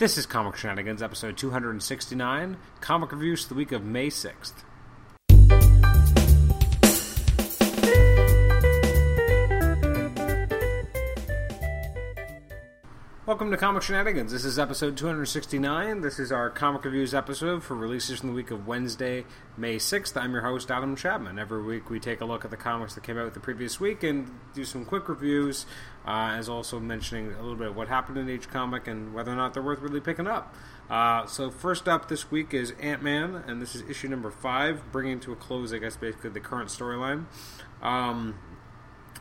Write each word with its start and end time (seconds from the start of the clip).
This 0.00 0.16
is 0.16 0.24
Comic 0.24 0.56
Shenanigans, 0.56 1.02
episode 1.02 1.36
269, 1.36 2.56
comic 2.80 3.12
reviews 3.12 3.42
for 3.42 3.50
the 3.50 3.54
week 3.54 3.70
of 3.70 3.84
May 3.84 4.06
6th. 4.06 4.64
Welcome 13.30 13.52
to 13.52 13.56
Comic 13.56 13.84
Shenanigans. 13.84 14.32
This 14.32 14.44
is 14.44 14.58
episode 14.58 14.96
269. 14.96 16.00
This 16.00 16.18
is 16.18 16.32
our 16.32 16.50
comic 16.50 16.84
reviews 16.84 17.14
episode 17.14 17.62
for 17.62 17.76
releases 17.76 18.18
from 18.18 18.30
the 18.30 18.34
week 18.34 18.50
of 18.50 18.66
Wednesday, 18.66 19.24
May 19.56 19.76
6th. 19.76 20.20
I'm 20.20 20.32
your 20.32 20.42
host, 20.42 20.68
Adam 20.68 20.96
Chapman. 20.96 21.38
Every 21.38 21.62
week 21.62 21.90
we 21.90 22.00
take 22.00 22.20
a 22.20 22.24
look 22.24 22.44
at 22.44 22.50
the 22.50 22.56
comics 22.56 22.96
that 22.96 23.04
came 23.04 23.16
out 23.16 23.32
the 23.32 23.38
previous 23.38 23.78
week 23.78 24.02
and 24.02 24.28
do 24.52 24.64
some 24.64 24.84
quick 24.84 25.08
reviews, 25.08 25.64
uh, 26.04 26.34
as 26.36 26.48
also 26.48 26.80
mentioning 26.80 27.32
a 27.34 27.40
little 27.40 27.54
bit 27.54 27.68
of 27.68 27.76
what 27.76 27.86
happened 27.86 28.18
in 28.18 28.28
each 28.28 28.50
comic 28.50 28.88
and 28.88 29.14
whether 29.14 29.30
or 29.30 29.36
not 29.36 29.54
they're 29.54 29.62
worth 29.62 29.78
really 29.78 30.00
picking 30.00 30.26
up. 30.26 30.52
Uh, 30.90 31.24
so, 31.26 31.52
first 31.52 31.86
up 31.86 32.08
this 32.08 32.32
week 32.32 32.52
is 32.52 32.72
Ant 32.80 33.00
Man, 33.00 33.44
and 33.46 33.62
this 33.62 33.76
is 33.76 33.88
issue 33.88 34.08
number 34.08 34.32
5, 34.32 34.90
bringing 34.90 35.20
to 35.20 35.30
a 35.30 35.36
close, 35.36 35.72
I 35.72 35.78
guess, 35.78 35.96
basically 35.96 36.30
the 36.30 36.40
current 36.40 36.68
storyline. 36.68 37.26
Um, 37.80 38.40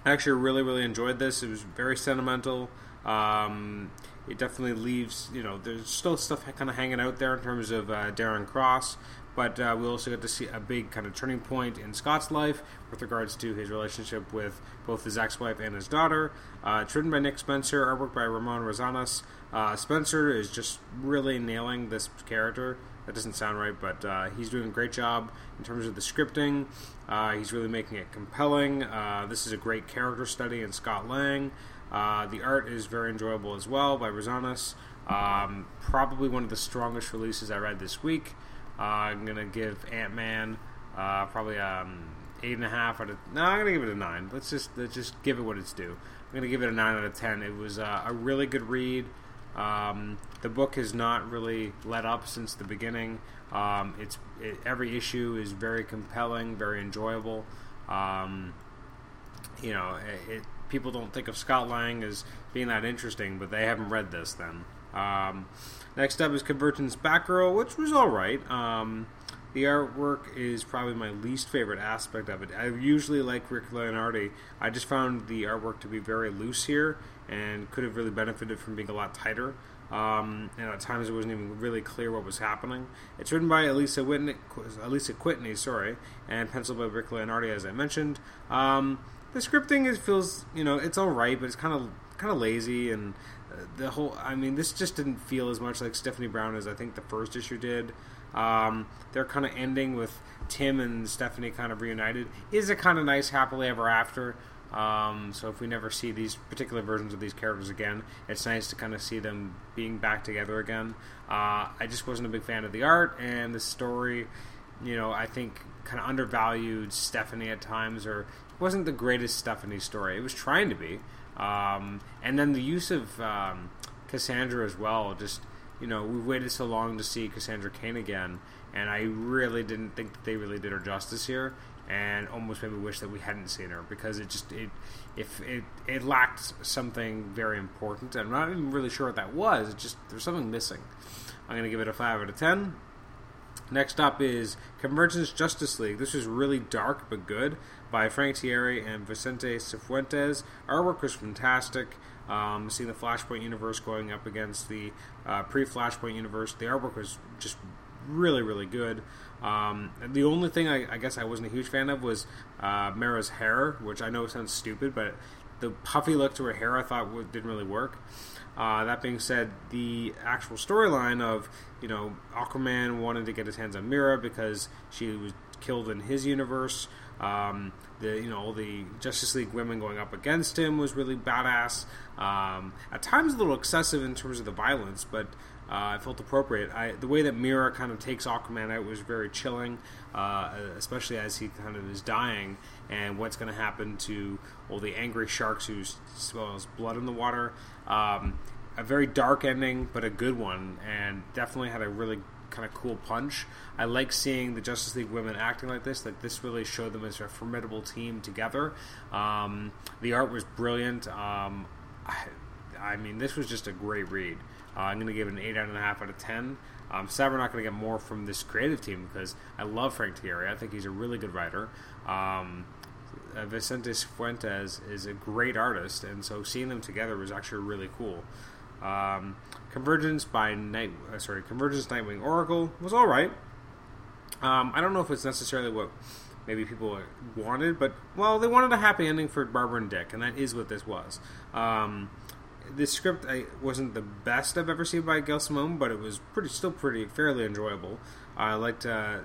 I 0.03 0.09
actually 0.09 0.41
really, 0.41 0.63
really 0.63 0.83
enjoyed 0.83 1.19
this. 1.19 1.43
It 1.43 1.49
was 1.49 1.61
very 1.61 1.95
sentimental. 1.95 2.71
Um, 3.05 3.91
it 4.27 4.37
definitely 4.37 4.73
leaves, 4.73 5.29
you 5.33 5.41
know, 5.41 5.57
there's 5.57 5.89
still 5.89 6.17
stuff 6.17 6.45
kind 6.55 6.69
of 6.69 6.75
hanging 6.75 6.99
out 6.99 7.17
there 7.17 7.35
in 7.35 7.41
terms 7.41 7.71
of 7.71 7.89
uh, 7.89 8.11
Darren 8.11 8.45
Cross, 8.45 8.97
but 9.35 9.59
uh, 9.59 9.75
we 9.79 9.87
also 9.87 10.11
get 10.11 10.21
to 10.21 10.27
see 10.27 10.47
a 10.47 10.59
big 10.59 10.91
kind 10.91 11.07
of 11.07 11.15
turning 11.15 11.39
point 11.39 11.77
in 11.77 11.93
Scott's 11.93 12.29
life 12.29 12.61
with 12.91 13.01
regards 13.01 13.35
to 13.37 13.55
his 13.55 13.69
relationship 13.69 14.31
with 14.33 14.61
both 14.85 15.03
his 15.03 15.17
ex-wife 15.17 15.59
and 15.59 15.75
his 15.75 15.87
daughter. 15.87 16.31
Uh, 16.63 16.81
it's 16.83 16.95
written 16.95 17.09
by 17.09 17.19
Nick 17.19 17.39
Spencer, 17.39 17.85
artwork 17.85 18.13
by 18.13 18.23
Ramon 18.23 18.61
Rosanas. 18.61 19.23
Uh, 19.51 19.75
Spencer 19.75 20.31
is 20.35 20.51
just 20.51 20.79
really 21.01 21.39
nailing 21.39 21.89
this 21.89 22.09
character. 22.27 22.77
That 23.09 23.15
doesn't 23.15 23.33
sound 23.33 23.57
right, 23.57 23.73
but 23.81 24.05
uh, 24.05 24.29
he's 24.37 24.51
doing 24.51 24.65
a 24.65 24.71
great 24.71 24.91
job 24.91 25.31
in 25.57 25.65
terms 25.65 25.87
of 25.87 25.95
the 25.95 25.99
scripting. 25.99 26.67
Uh, 27.07 27.31
he's 27.31 27.51
really 27.51 27.67
making 27.67 27.97
it 27.97 28.11
compelling. 28.11 28.83
Uh, 28.83 29.25
this 29.27 29.47
is 29.47 29.51
a 29.51 29.57
great 29.57 29.87
character 29.87 30.27
study 30.27 30.61
in 30.61 30.71
Scott 30.71 31.09
Lang. 31.09 31.49
Uh, 31.91 32.27
the 32.27 32.43
art 32.43 32.69
is 32.69 32.85
very 32.85 33.09
enjoyable 33.09 33.55
as 33.55 33.67
well 33.67 33.97
by 33.97 34.09
Rosanas. 34.09 34.75
Um, 35.07 35.65
probably 35.81 36.29
one 36.29 36.43
of 36.43 36.51
the 36.51 36.55
strongest 36.55 37.11
releases 37.11 37.49
I 37.49 37.57
read 37.57 37.79
this 37.79 38.03
week. 38.03 38.35
Uh, 38.77 38.83
I'm 38.83 39.25
gonna 39.25 39.45
give 39.45 39.83
Ant 39.91 40.13
Man 40.13 40.59
probably 40.93 41.57
um, 41.57 42.11
eight 42.43 42.53
and 42.53 42.63
a 42.63 42.69
half 42.69 43.01
out 43.01 43.09
of. 43.09 43.17
No, 43.33 43.41
I'm 43.41 43.57
gonna 43.57 43.71
give 43.71 43.81
it 43.81 43.89
a 43.89 43.95
nine. 43.95 44.29
Let's 44.31 44.51
just 44.51 44.69
let's 44.77 44.93
just 44.93 45.19
give 45.23 45.39
it 45.39 45.41
what 45.41 45.57
it's 45.57 45.73
due. 45.73 45.97
I'm 46.29 46.35
gonna 46.35 46.47
give 46.47 46.61
it 46.61 46.69
a 46.69 46.71
nine 46.71 46.95
out 46.95 47.05
of 47.05 47.15
ten. 47.15 47.41
It 47.41 47.55
was 47.55 47.79
uh, 47.79 48.03
a 48.05 48.13
really 48.13 48.45
good 48.45 48.69
read. 48.69 49.05
Um, 49.55 50.19
the 50.41 50.49
book 50.49 50.75
has 50.75 50.93
not 50.93 51.29
really 51.29 51.73
let 51.83 52.05
up 52.05 52.27
since 52.27 52.53
the 52.53 52.63
beginning. 52.63 53.19
Um, 53.51 53.95
it's 53.99 54.17
it, 54.41 54.57
every 54.65 54.95
issue 54.95 55.37
is 55.41 55.51
very 55.51 55.83
compelling, 55.83 56.55
very 56.55 56.81
enjoyable. 56.81 57.45
Um, 57.87 58.53
you 59.61 59.73
know, 59.73 59.97
it, 59.97 60.31
it, 60.31 60.43
people 60.69 60.91
don't 60.91 61.11
think 61.13 61.27
of 61.27 61.37
Scott 61.37 61.67
Lang 61.67 62.03
as 62.03 62.23
being 62.53 62.67
that 62.67 62.85
interesting, 62.85 63.37
but 63.37 63.51
they 63.51 63.65
haven't 63.65 63.89
read 63.89 64.11
this 64.11 64.33
then. 64.33 64.65
Um, 64.93 65.47
next 65.95 66.21
up 66.21 66.31
is 66.31 66.43
Convergence 66.43 66.95
Batgirl, 66.95 67.55
which 67.55 67.77
was 67.77 67.91
all 67.91 68.09
right. 68.09 68.39
Um, 68.49 69.07
the 69.53 69.63
artwork 69.63 70.35
is 70.37 70.63
probably 70.63 70.93
my 70.93 71.09
least 71.09 71.49
favorite 71.49 71.79
aspect 71.79 72.29
of 72.29 72.43
it. 72.43 72.49
I 72.55 72.67
usually 72.67 73.21
like 73.21 73.49
Rick 73.49 73.71
Leonardi. 73.71 74.31
I 74.61 74.69
just 74.69 74.85
found 74.85 75.27
the 75.27 75.43
artwork 75.43 75.79
to 75.81 75.87
be 75.87 75.99
very 75.99 76.29
loose 76.29 76.65
here 76.65 76.97
and 77.27 77.69
could 77.71 77.83
have 77.83 77.95
really 77.95 78.11
benefited 78.11 78.59
from 78.59 78.75
being 78.75 78.89
a 78.89 78.93
lot 78.93 79.13
tighter. 79.13 79.55
Um, 79.91 80.51
and 80.57 80.69
at 80.69 80.79
times 80.79 81.09
it 81.09 81.13
wasn't 81.13 81.33
even 81.33 81.59
really 81.59 81.81
clear 81.81 82.11
what 82.11 82.23
was 82.23 82.37
happening. 82.37 82.87
It's 83.17 83.31
written 83.31 83.47
by 83.49 83.63
Elisa 83.63 84.03
Whitney, 84.03 84.35
Alisa 84.55 85.15
Kwitney, 85.15 85.57
sorry, 85.57 85.95
and 86.27 86.51
penciled 86.51 86.77
by 86.77 86.85
Rick 86.85 87.09
Leonardi, 87.09 87.53
as 87.53 87.65
I 87.65 87.71
mentioned. 87.71 88.19
Um, 88.51 88.99
the 89.33 89.39
scripting 89.39 89.87
is 89.87 89.97
feels 89.97 90.45
you 90.55 90.63
know 90.63 90.77
it's 90.77 90.97
all 90.97 91.09
right, 91.09 91.39
but 91.39 91.47
it's 91.47 91.55
kind 91.55 91.73
of 91.73 91.89
kind 92.17 92.31
of 92.31 92.37
lazy 92.39 92.91
and 92.91 93.15
uh, 93.51 93.65
the 93.77 93.91
whole. 93.91 94.15
I 94.21 94.35
mean, 94.35 94.55
this 94.55 94.71
just 94.71 94.95
didn't 94.95 95.17
feel 95.17 95.49
as 95.49 95.59
much 95.59 95.81
like 95.81 95.95
Stephanie 95.95 96.27
Brown 96.27 96.55
as 96.55 96.67
I 96.67 96.73
think 96.73 96.95
the 96.95 97.01
first 97.01 97.35
issue 97.35 97.57
did. 97.57 97.93
Um, 98.33 98.87
they're 99.11 99.25
kind 99.25 99.45
of 99.45 99.51
ending 99.55 99.95
with 99.95 100.21
Tim 100.49 100.79
and 100.79 101.09
Stephanie 101.09 101.49
kind 101.49 101.71
of 101.71 101.81
reunited. 101.81 102.27
Is 102.51 102.69
it 102.69 102.77
kind 102.77 102.99
of 102.99 103.05
nice, 103.05 103.29
happily 103.29 103.67
ever 103.67 103.89
after? 103.89 104.35
Um, 104.73 105.31
so 105.33 105.49
if 105.49 105.59
we 105.59 105.67
never 105.67 105.89
see 105.89 106.11
these 106.11 106.35
particular 106.35 106.81
versions 106.81 107.13
of 107.13 107.19
these 107.19 107.33
characters 107.33 107.69
again, 107.69 108.03
it's 108.27 108.45
nice 108.45 108.67
to 108.69 108.75
kind 108.75 108.93
of 108.93 109.01
see 109.01 109.19
them 109.19 109.55
being 109.75 109.97
back 109.97 110.23
together 110.23 110.59
again. 110.59 110.95
Uh, 111.27 111.69
I 111.79 111.87
just 111.89 112.05
wasn't 112.05 112.27
a 112.27 112.29
big 112.29 112.43
fan 112.43 112.65
of 112.65 112.71
the 112.71 112.83
art 112.83 113.17
and 113.19 113.53
the 113.53 113.59
story. 113.59 114.27
You 114.83 114.95
know, 114.95 115.11
I 115.11 115.25
think 115.25 115.59
kind 115.83 115.99
of 115.99 116.07
undervalued 116.07 116.93
Stephanie 116.93 117.49
at 117.49 117.61
times, 117.61 118.05
or 118.05 118.27
wasn't 118.59 118.85
the 118.85 118.91
greatest 118.91 119.37
Stephanie 119.37 119.79
story. 119.79 120.17
It 120.17 120.21
was 120.21 120.33
trying 120.33 120.69
to 120.69 120.75
be, 120.75 120.99
um, 121.35 122.01
and 122.23 122.37
then 122.37 122.53
the 122.53 122.61
use 122.61 122.91
of 122.91 123.19
um, 123.19 123.71
Cassandra 124.07 124.65
as 124.65 124.77
well. 124.77 125.15
Just 125.15 125.41
you 125.81 125.87
know, 125.87 126.03
we 126.03 126.19
waited 126.19 126.51
so 126.51 126.65
long 126.65 126.97
to 126.97 127.03
see 127.03 127.27
Cassandra 127.27 127.71
Cain 127.71 127.95
again, 127.95 128.39
and 128.73 128.89
I 128.89 129.01
really 129.01 129.63
didn't 129.63 129.95
think 129.95 130.13
that 130.13 130.25
they 130.25 130.35
really 130.35 130.59
did 130.59 130.71
her 130.71 130.79
justice 130.79 131.25
here, 131.25 131.53
and 131.89 132.27
almost 132.29 132.61
made 132.61 132.71
me 132.71 132.79
wish 132.79 132.99
that 132.99 133.09
we 133.09 133.19
hadn't 133.19 133.47
seen 133.47 133.71
her 133.71 133.81
because 133.81 134.19
it 134.19 134.29
just 134.29 134.51
it 134.51 134.69
if 135.17 135.41
it 135.41 135.63
it 135.87 136.03
lacked 136.03 136.53
something 136.61 137.23
very 137.33 137.57
important. 137.57 138.15
and 138.15 138.25
I'm 138.27 138.31
not 138.31 138.49
even 138.49 138.71
really 138.71 138.89
sure 138.89 139.07
what 139.07 139.15
that 139.15 139.33
was. 139.33 139.69
It 139.69 139.77
just 139.77 139.97
there's 140.09 140.23
something 140.23 140.51
missing. 140.51 140.81
I'm 141.47 141.55
gonna 141.55 141.69
give 141.69 141.79
it 141.79 141.87
a 141.87 141.93
five 141.93 142.21
out 142.21 142.29
of 142.29 142.35
ten. 142.35 142.75
Next 143.71 143.99
up 143.99 144.21
is 144.21 144.57
Convergence 144.79 145.31
Justice 145.31 145.79
League. 145.79 145.97
This 145.99 146.15
is 146.15 146.25
really 146.25 146.59
dark 146.59 147.09
but 147.09 147.27
good 147.27 147.57
by 147.91 148.09
Frank 148.09 148.37
Tieri 148.37 148.85
and 148.85 149.05
Vicente 149.05 149.57
Cifuentes. 149.57 150.43
Artwork 150.67 151.01
was 151.01 151.13
fantastic. 151.13 151.95
Um, 152.27 152.69
seeing 152.69 152.87
the 152.87 152.93
Flashpoint 152.93 153.41
universe 153.41 153.79
going 153.79 154.11
up 154.11 154.27
against 154.27 154.69
the 154.69 154.91
uh, 155.25 155.41
pre-Flashpoint 155.43 156.15
universe, 156.15 156.53
the 156.53 156.65
artwork 156.65 156.95
was 156.95 157.17
just 157.39 157.57
really, 158.07 158.41
really 158.41 158.65
good. 158.65 159.01
Um, 159.41 159.91
the 160.05 160.23
only 160.23 160.49
thing 160.49 160.67
I, 160.67 160.93
I, 160.93 160.97
guess 160.97 161.17
I 161.17 161.23
wasn't 161.23 161.47
a 161.47 161.51
huge 161.51 161.69
fan 161.69 161.89
of 161.89 162.03
was 162.03 162.27
uh, 162.59 162.91
Mera's 162.93 163.29
hair, 163.29 163.77
which 163.81 164.01
I 164.01 164.09
know 164.09 164.27
sounds 164.27 164.51
stupid, 164.51 164.93
but 164.93 165.15
the 165.61 165.69
puffy 165.69 166.15
look 166.15 166.35
to 166.35 166.43
her 166.45 166.53
hair 166.53 166.77
I 166.77 166.83
thought 166.83 167.31
didn't 167.31 167.49
really 167.49 167.63
work. 167.63 167.97
Uh, 168.57 168.83
that 168.83 169.01
being 169.01 169.19
said, 169.19 169.51
the 169.69 170.13
actual 170.25 170.57
storyline 170.57 171.21
of 171.21 171.49
you 171.81 171.87
know 171.87 172.17
Aquaman 172.33 172.99
wanted 172.99 173.25
to 173.27 173.33
get 173.33 173.45
his 173.45 173.55
hands 173.55 173.75
on 173.75 173.87
Mera 173.87 174.17
because 174.17 174.67
she 174.89 175.07
was 175.11 175.33
killed 175.61 175.89
in 175.89 176.01
his 176.01 176.25
universe. 176.25 176.89
Um, 177.21 177.71
the 178.01 178.19
you 178.19 178.29
know 178.29 178.53
the 178.53 178.83
Justice 178.99 179.35
League 179.35 179.53
women 179.53 179.79
going 179.79 179.97
up 179.97 180.13
against 180.13 180.59
him 180.59 180.77
was 180.77 180.93
really 180.93 181.15
badass. 181.15 181.85
Um, 182.17 182.73
at 182.91 183.01
times 183.01 183.33
a 183.33 183.37
little 183.37 183.53
excessive 183.53 184.03
in 184.03 184.13
terms 184.13 184.39
of 184.39 184.45
the 184.45 184.51
violence, 184.51 185.05
but 185.09 185.27
uh, 185.69 185.95
I 185.95 185.97
felt 185.99 186.19
appropriate. 186.19 186.71
I, 186.73 186.93
the 186.93 187.07
way 187.07 187.21
that 187.21 187.35
Mera 187.35 187.71
kind 187.71 187.91
of 187.91 187.99
takes 187.99 188.25
Aquaman 188.25 188.71
out 188.71 188.85
was 188.85 189.01
very 189.01 189.29
chilling, 189.29 189.77
uh, 190.15 190.53
especially 190.75 191.17
as 191.17 191.37
he 191.37 191.49
kind 191.49 191.75
of 191.75 191.89
is 191.91 192.01
dying, 192.01 192.57
and 192.89 193.19
what's 193.19 193.35
going 193.35 193.51
to 193.53 193.59
happen 193.59 193.97
to 193.97 194.39
all 194.69 194.79
the 194.79 194.95
angry 194.95 195.27
sharks 195.27 195.67
who 195.67 195.83
smells 196.15 196.67
blood 196.77 196.97
in 196.97 197.05
the 197.05 197.11
water. 197.11 197.53
Um, 197.87 198.39
a 198.77 198.83
very 198.83 199.05
dark 199.05 199.45
ending, 199.45 199.89
but 199.93 200.03
a 200.03 200.09
good 200.09 200.37
one, 200.37 200.79
and 200.87 201.21
definitely 201.33 201.69
had 201.69 201.81
a 201.81 201.89
really 201.89 202.19
kind 202.49 202.65
of 202.65 202.73
cool 202.73 202.95
punch. 202.95 203.45
I 203.77 203.85
like 203.85 204.11
seeing 204.11 204.55
the 204.55 204.61
Justice 204.61 204.95
League 204.95 205.09
women 205.09 205.35
acting 205.35 205.69
like 205.69 205.83
this. 205.83 206.05
Like 206.05 206.21
this 206.21 206.43
really 206.43 206.63
showed 206.63 206.93
them 206.93 207.05
as 207.05 207.19
a 207.19 207.27
formidable 207.27 207.81
team 207.81 208.21
together. 208.21 208.73
Um, 209.11 209.71
the 210.01 210.13
art 210.13 210.31
was 210.31 210.43
brilliant. 210.43 211.07
Um, 211.07 211.67
I, 212.05 212.15
I, 212.79 212.97
mean, 212.97 213.17
this 213.17 213.35
was 213.35 213.47
just 213.47 213.67
a 213.67 213.71
great 213.71 214.09
read. 214.09 214.37
Uh, 214.75 214.81
I'm 214.81 214.97
going 214.97 215.07
to 215.07 215.13
give 215.13 215.27
it 215.27 215.31
an 215.31 215.39
eight 215.39 215.57
and 215.57 215.75
a 215.75 215.79
half 215.79 216.01
out 216.01 216.09
of 216.09 216.17
ten. 216.17 216.57
Um, 216.91 217.07
sad 217.07 217.31
we're 217.31 217.37
not 217.37 217.51
going 217.51 217.63
to 217.63 217.69
get 217.69 217.77
more 217.77 217.99
from 217.99 218.25
this 218.25 218.41
creative 218.41 218.81
team 218.81 219.09
because 219.11 219.35
I 219.57 219.63
love 219.63 219.93
Frank 219.93 220.21
Tieri. 220.21 220.49
I 220.49 220.55
think 220.55 220.73
he's 220.73 220.85
a 220.85 220.89
really 220.89 221.17
good 221.17 221.33
writer. 221.33 221.69
Um, 222.07 222.65
uh, 223.35 223.45
Vicente 223.45 223.93
Fuentes 223.93 224.81
is 224.89 225.05
a 225.05 225.13
great 225.13 225.55
artist, 225.55 226.03
and 226.03 226.25
so 226.25 226.43
seeing 226.43 226.69
them 226.69 226.81
together 226.81 227.15
was 227.15 227.31
actually 227.31 227.63
really 227.63 227.89
cool. 227.97 228.23
Um, 228.81 229.35
Convergence 229.71 230.25
by 230.25 230.55
Night, 230.55 230.91
uh, 231.13 231.19
sorry, 231.19 231.43
Convergence 231.43 231.85
Nightwing 231.87 232.23
Oracle 232.23 232.71
was 232.81 232.93
all 232.93 233.07
right. 233.07 233.31
Um, 234.41 234.71
I 234.73 234.81
don't 234.81 234.93
know 234.93 235.01
if 235.01 235.11
it's 235.11 235.25
necessarily 235.25 235.71
what 235.71 235.91
maybe 236.47 236.65
people 236.65 236.99
wanted, 237.35 237.77
but 237.77 237.93
well, 238.15 238.39
they 238.39 238.47
wanted 238.47 238.71
a 238.71 238.77
happy 238.77 239.05
ending 239.05 239.27
for 239.27 239.45
Barbara 239.45 239.81
and 239.81 239.89
Dick, 239.89 240.13
and 240.13 240.21
that 240.23 240.37
is 240.37 240.55
what 240.55 240.69
this 240.69 240.87
was. 240.87 241.19
Um, 241.53 242.09
this 242.75 242.91
script 242.91 243.25
I, 243.27 243.45
wasn't 243.61 243.93
the 243.93 244.01
best 244.01 244.57
I've 244.57 244.69
ever 244.69 244.85
seen 244.85 245.01
by 245.01 245.19
Gail 245.19 245.39
Simone, 245.39 245.77
but 245.77 245.91
it 245.91 245.99
was 245.99 246.19
pretty, 246.33 246.49
still 246.49 246.71
pretty 246.71 247.05
fairly 247.05 247.45
enjoyable. 247.45 247.99
I 248.37 248.53
liked 248.55 248.85
uh, 248.85 249.19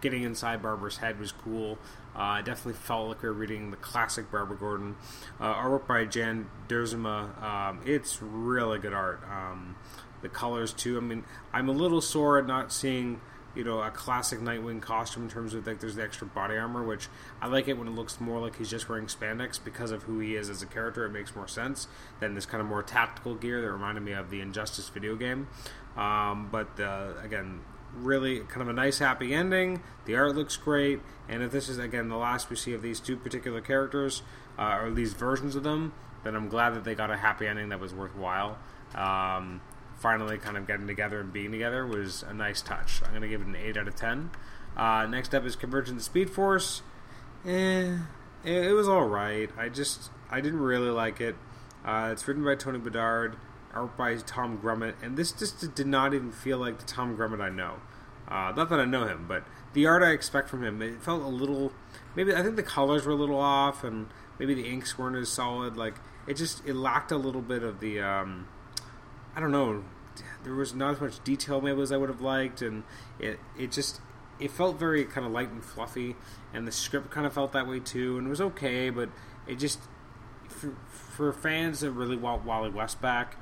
getting 0.00 0.22
inside 0.22 0.62
Barbara's 0.62 0.98
head 0.98 1.18
was 1.18 1.32
cool. 1.32 1.78
Uh, 2.14 2.18
I 2.18 2.42
definitely 2.42 2.74
felt 2.74 3.08
like 3.08 3.22
we 3.22 3.28
were 3.28 3.34
reading 3.34 3.70
the 3.70 3.76
classic 3.76 4.30
Barbara 4.30 4.56
Gordon. 4.56 4.96
Uh, 5.40 5.54
artwork 5.54 5.86
by 5.86 6.04
Jan 6.04 6.48
Duursema. 6.68 7.42
Um, 7.42 7.80
it's 7.84 8.20
really 8.22 8.78
good 8.78 8.92
art. 8.92 9.22
Um, 9.30 9.76
the 10.20 10.28
colors 10.28 10.72
too. 10.72 10.96
I 10.96 11.00
mean, 11.00 11.24
I'm 11.52 11.68
a 11.68 11.72
little 11.72 12.00
sore 12.00 12.38
at 12.38 12.46
not 12.46 12.72
seeing 12.72 13.20
you 13.54 13.64
know 13.64 13.82
a 13.82 13.90
classic 13.90 14.40
Nightwing 14.40 14.80
costume 14.80 15.24
in 15.24 15.28
terms 15.28 15.54
of 15.54 15.66
like 15.66 15.80
there's 15.80 15.96
the 15.96 16.02
extra 16.02 16.26
body 16.26 16.56
armor, 16.56 16.82
which 16.82 17.08
I 17.40 17.46
like 17.46 17.68
it 17.68 17.78
when 17.78 17.88
it 17.88 17.92
looks 17.92 18.20
more 18.20 18.40
like 18.40 18.56
he's 18.56 18.70
just 18.70 18.88
wearing 18.88 19.06
spandex 19.06 19.62
because 19.62 19.90
of 19.90 20.04
who 20.04 20.18
he 20.20 20.36
is 20.36 20.48
as 20.48 20.62
a 20.62 20.66
character. 20.66 21.04
It 21.04 21.10
makes 21.10 21.34
more 21.36 21.48
sense 21.48 21.86
than 22.20 22.34
this 22.34 22.46
kind 22.46 22.60
of 22.60 22.66
more 22.66 22.82
tactical 22.82 23.34
gear 23.34 23.60
that 23.60 23.70
reminded 23.70 24.02
me 24.02 24.12
of 24.12 24.30
the 24.30 24.40
Injustice 24.40 24.88
video 24.88 25.16
game. 25.16 25.48
Um, 25.96 26.48
but 26.50 26.80
uh, 26.80 27.12
again, 27.22 27.60
really 27.94 28.40
kind 28.40 28.62
of 28.62 28.68
a 28.68 28.72
nice 28.72 28.98
happy 28.98 29.34
ending. 29.34 29.82
The 30.06 30.16
art 30.16 30.34
looks 30.34 30.56
great, 30.56 31.00
and 31.28 31.42
if 31.42 31.52
this 31.52 31.68
is 31.68 31.78
again 31.78 32.08
the 32.08 32.16
last 32.16 32.50
we 32.50 32.56
see 32.56 32.72
of 32.72 32.82
these 32.82 33.00
two 33.00 33.16
particular 33.16 33.60
characters 33.60 34.22
uh, 34.58 34.78
or 34.82 34.90
these 34.90 35.12
versions 35.12 35.54
of 35.54 35.62
them, 35.62 35.92
then 36.24 36.34
I'm 36.34 36.48
glad 36.48 36.70
that 36.70 36.84
they 36.84 36.94
got 36.94 37.10
a 37.10 37.16
happy 37.16 37.46
ending 37.46 37.68
that 37.70 37.80
was 37.80 37.92
worthwhile. 37.92 38.58
Um, 38.94 39.60
finally, 39.98 40.38
kind 40.38 40.56
of 40.56 40.66
getting 40.66 40.86
together 40.86 41.20
and 41.20 41.32
being 41.32 41.52
together 41.52 41.86
was 41.86 42.22
a 42.22 42.34
nice 42.34 42.62
touch. 42.62 43.02
I'm 43.04 43.10
going 43.10 43.22
to 43.22 43.28
give 43.28 43.40
it 43.40 43.46
an 43.46 43.56
eight 43.56 43.76
out 43.76 43.88
of 43.88 43.96
ten. 43.96 44.30
Uh, 44.76 45.06
next 45.06 45.34
up 45.34 45.44
is 45.44 45.56
Convergence 45.56 46.04
Speed 46.04 46.30
Force. 46.30 46.82
Eh, 47.44 47.96
it, 48.44 48.64
it 48.64 48.72
was 48.72 48.88
all 48.88 49.06
right. 49.06 49.50
I 49.56 49.68
just 49.68 50.10
I 50.30 50.40
didn't 50.40 50.60
really 50.60 50.90
like 50.90 51.20
it. 51.20 51.36
Uh, 51.84 52.10
it's 52.12 52.26
written 52.26 52.44
by 52.44 52.54
Tony 52.54 52.78
Bedard 52.78 53.36
art 53.74 53.96
by 53.96 54.16
Tom 54.16 54.58
Grummett, 54.58 54.94
and 55.02 55.16
this 55.16 55.32
just 55.32 55.74
did 55.74 55.86
not 55.86 56.14
even 56.14 56.30
feel 56.30 56.58
like 56.58 56.78
the 56.78 56.84
Tom 56.84 57.16
Grummett 57.16 57.40
I 57.40 57.50
know. 57.50 57.76
Uh, 58.28 58.52
not 58.56 58.70
that 58.70 58.80
I 58.80 58.84
know 58.84 59.06
him, 59.06 59.26
but 59.28 59.44
the 59.72 59.86
art 59.86 60.02
I 60.02 60.10
expect 60.10 60.48
from 60.48 60.62
him, 60.62 60.80
it 60.80 61.02
felt 61.02 61.22
a 61.22 61.28
little. 61.28 61.72
Maybe 62.14 62.34
I 62.34 62.42
think 62.42 62.56
the 62.56 62.62
colors 62.62 63.04
were 63.04 63.12
a 63.12 63.16
little 63.16 63.40
off, 63.40 63.84
and 63.84 64.08
maybe 64.38 64.54
the 64.54 64.68
inks 64.68 64.98
weren't 64.98 65.16
as 65.16 65.28
solid. 65.28 65.76
Like 65.76 65.94
it 66.26 66.34
just 66.34 66.66
it 66.66 66.74
lacked 66.74 67.12
a 67.12 67.16
little 67.16 67.42
bit 67.42 67.62
of 67.62 67.80
the. 67.80 68.00
Um, 68.00 68.48
I 69.34 69.40
don't 69.40 69.52
know. 69.52 69.84
There 70.44 70.54
was 70.54 70.74
not 70.74 70.94
as 70.94 71.00
much 71.00 71.24
detail 71.24 71.60
maybe 71.60 71.80
as 71.80 71.92
I 71.92 71.96
would 71.96 72.08
have 72.10 72.20
liked, 72.20 72.62
and 72.62 72.84
it 73.18 73.38
it 73.58 73.72
just 73.72 74.00
it 74.38 74.50
felt 74.50 74.78
very 74.78 75.04
kind 75.04 75.26
of 75.26 75.32
light 75.32 75.50
and 75.50 75.64
fluffy, 75.64 76.16
and 76.52 76.66
the 76.66 76.72
script 76.72 77.10
kind 77.10 77.26
of 77.26 77.32
felt 77.32 77.52
that 77.52 77.66
way 77.66 77.80
too, 77.80 78.18
and 78.18 78.26
it 78.26 78.30
was 78.30 78.40
okay, 78.40 78.90
but 78.90 79.08
it 79.46 79.56
just 79.56 79.80
for, 80.48 80.76
for 80.90 81.32
fans 81.32 81.80
that 81.80 81.90
really 81.92 82.16
want 82.16 82.44
Wally 82.44 82.70
West 82.70 83.00
back, 83.00 83.36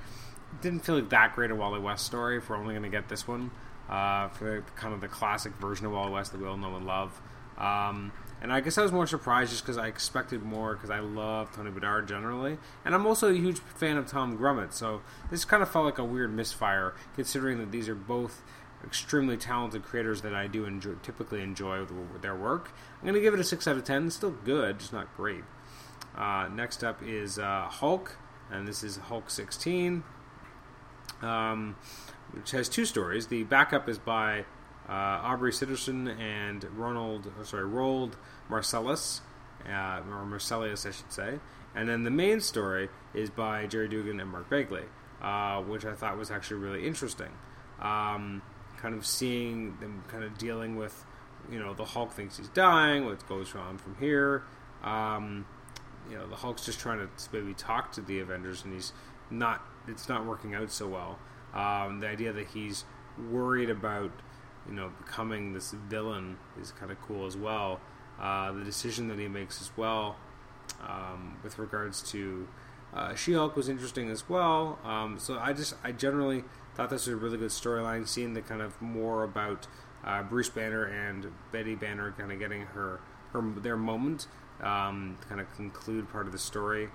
didn't 0.61 0.81
feel 0.81 0.97
like 0.97 1.11
that 1.11 1.35
great 1.35 1.51
a 1.51 1.55
Wally 1.55 1.81
West 1.81 2.07
story. 2.07 2.39
If 2.39 2.49
we're 2.49 2.57
only 2.57 2.75
going 2.75 2.83
to 2.85 2.89
get 2.89 3.09
this 3.09 3.27
one 3.27 3.51
uh, 3.89 4.29
for 4.29 4.65
kind 4.77 4.95
of 4.95 5.01
the 5.01 5.09
classic 5.09 5.53
version 5.55 5.87
of 5.87 5.93
Wally 5.93 6.13
West 6.13 6.33
that 6.33 6.41
we 6.41 6.47
all 6.47 6.57
know 6.57 6.77
and 6.77 6.87
love. 6.87 7.21
Um, 7.59 8.13
and 8.41 8.53
I 8.53 8.61
guess 8.61 8.79
I 8.79 8.83
was 8.83 8.93
more 8.93 9.07
surprised 9.07 9.51
just 9.51 9.63
because 9.63 9.77
I 9.77 9.87
expected 9.87 10.43
more 10.43 10.75
because 10.75 10.91
I 10.91 11.01
love 11.01 11.55
Tony 11.55 11.71
Bedard 11.71 12.09
generally, 12.09 12.59
and 12.85 12.95
I'm 12.95 13.07
also 13.07 13.31
a 13.31 13.35
huge 13.35 13.59
fan 13.59 13.97
of 13.97 14.07
Tom 14.07 14.39
Grummett. 14.39 14.73
So 14.73 15.03
this 15.31 15.45
kind 15.45 15.63
of 15.63 15.71
felt 15.71 15.85
like 15.85 15.99
a 15.99 16.05
weird 16.05 16.35
misfire, 16.35 16.95
considering 17.15 17.59
that 17.59 17.71
these 17.73 17.89
are 17.89 17.95
both 17.95 18.43
extremely 18.85 19.37
talented 19.37 19.83
creators 19.83 20.23
that 20.23 20.35
I 20.35 20.47
do 20.47 20.65
enjoy, 20.65 20.95
typically 21.03 21.43
enjoy 21.43 21.85
their 22.23 22.35
work. 22.35 22.73
I'm 22.99 23.03
going 23.03 23.15
to 23.15 23.21
give 23.21 23.35
it 23.35 23.41
a 23.41 23.45
six 23.45 23.69
out 23.69 23.77
of 23.77 23.85
ten. 23.85 24.07
It's 24.07 24.17
still 24.17 24.31
good, 24.31 24.79
just 24.79 24.93
not 24.93 25.15
great. 25.17 25.45
Uh, 26.17 26.49
next 26.53 26.83
up 26.83 27.03
is 27.03 27.39
uh, 27.39 27.67
Hulk, 27.69 28.17
and 28.51 28.67
this 28.67 28.83
is 28.83 28.97
Hulk 28.97 29.31
16 29.31 30.03
um, 31.23 31.77
which 32.33 32.51
has 32.53 32.69
two 32.69 32.85
stories. 32.85 33.27
The 33.27 33.45
backup 33.45 33.89
is 33.89 33.99
by 33.99 34.45
Aubrey 34.95 35.53
Sitterson 35.53 36.19
and 36.19 36.65
Ronald, 36.77 37.31
sorry, 37.45 37.65
Roald 37.65 38.15
Marcellus, 38.49 39.21
uh, 39.69 40.01
or 40.11 40.25
Marcellus, 40.25 40.87
I 40.87 40.91
should 40.91 41.13
say. 41.13 41.39
And 41.75 41.89
then 41.89 42.03
the 42.03 42.11
main 42.11 42.41
story 42.41 42.89
is 43.15 43.31
by 43.31 43.67
Gerry 43.67 43.89
Duggan 43.89 44.19
and 44.21 44.31
Mark 44.31 44.51
Bagley, 44.51 44.85
uh, 45.23 45.63
which 45.63 45.85
I 45.85 45.95
thought 45.95 46.19
was 46.19 46.31
actually 46.31 46.59
really 46.59 46.87
interesting. 46.87 47.31
Um, 47.81 48.43
kind 48.79 48.95
of 48.95 49.07
seeing 49.07 49.77
them 49.79 50.03
kind 50.09 50.25
of 50.25 50.37
dealing 50.39 50.77
with, 50.77 51.05
you 51.51 51.59
know, 51.59 51.75
the 51.75 51.85
Hulk 51.85 52.13
thinks 52.13 52.39
he's 52.39 52.49
dying, 52.49 53.05
what 53.05 53.27
goes 53.29 53.55
on 53.55 53.79
from 53.79 53.97
here. 54.01 54.43
Um, 54.83 55.47
you 56.11 56.17
know, 56.17 56.27
the 56.27 56.37
Hulk's 56.37 56.65
just 56.65 56.81
trying 56.81 56.99
to 56.99 57.09
maybe 57.33 57.55
talk 57.55 57.93
to 57.93 58.01
the 58.01 58.21
Avengers, 58.21 58.65
and 58.65 58.75
he's 58.75 58.93
not 59.31 59.63
it's 59.87 60.09
not 60.09 60.27
working 60.27 60.55
out 60.55 60.71
so 60.73 60.89
well. 60.89 61.19
Um, 61.55 62.01
the 62.01 62.09
idea 62.09 62.33
that 62.33 62.49
he's 62.49 62.85
worried 63.31 63.71
about 63.71 64.11
you 64.69 64.75
know 64.75 64.93
becoming 65.05 65.53
this 65.53 65.73
villain 65.73 66.39
is 66.61 66.73
kind 66.73 66.91
of 66.91 67.01
cool 67.03 67.27
as 67.27 67.37
well. 67.37 67.81
Uh, 68.21 68.53
the 68.53 68.65
decision 68.65 69.09
that 69.09 69.19
he 69.19 69.29
makes 69.29 69.61
as 69.63 69.71
well 69.77 70.17
um, 70.87 71.39
with 71.43 71.59
regards 71.59 72.03
to 72.11 72.47
uh, 72.95 73.15
She-Hulk 73.15 73.57
was 73.57 73.69
interesting 73.69 74.11
as 74.11 74.29
well. 74.29 74.79
Um, 74.85 75.19
so 75.19 75.39
I 75.39 75.53
just 75.53 75.75
I 75.83 75.93
generally 75.93 76.45
thought 76.75 76.91
this 76.91 77.07
was 77.07 77.15
a 77.15 77.17
really 77.17 77.39
good 77.39 77.51
storyline, 77.51 78.07
seeing 78.07 78.35
the 78.35 78.43
kind 78.43 78.61
of 78.61 78.81
more 78.81 79.23
about 79.25 79.67
uh, 80.05 80.23
Bruce 80.23 80.49
Banner 80.49 80.85
and 80.85 81.27
Betty 81.53 81.75
Banner 81.75 82.13
kind 82.13 82.33
of 82.33 82.39
getting 82.39 82.63
her 82.63 83.01
her 83.33 83.43
their 83.57 83.77
moment, 83.77 84.27
um, 84.61 85.19
kind 85.29 85.41
of 85.41 85.55
conclude 85.55 86.11
part 86.11 86.27
of 86.27 86.33
the 86.33 86.39
story. 86.39 86.89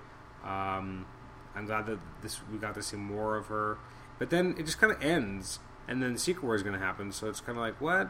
Um, 0.44 1.06
I'm 1.54 1.66
glad 1.66 1.86
that 1.86 1.98
this 2.22 2.40
we 2.52 2.58
got 2.58 2.74
to 2.74 2.82
see 2.82 2.96
more 2.96 3.36
of 3.36 3.46
her. 3.46 3.78
But 4.18 4.30
then 4.30 4.54
it 4.58 4.64
just 4.64 4.78
kind 4.78 4.92
of 4.92 5.02
ends, 5.02 5.58
and 5.88 6.02
then 6.02 6.14
the 6.14 6.18
Secret 6.18 6.44
War 6.44 6.54
is 6.54 6.62
going 6.62 6.78
to 6.78 6.84
happen. 6.84 7.12
So 7.12 7.28
it's 7.28 7.40
kind 7.40 7.58
of 7.58 7.62
like 7.62 7.80
what? 7.80 8.08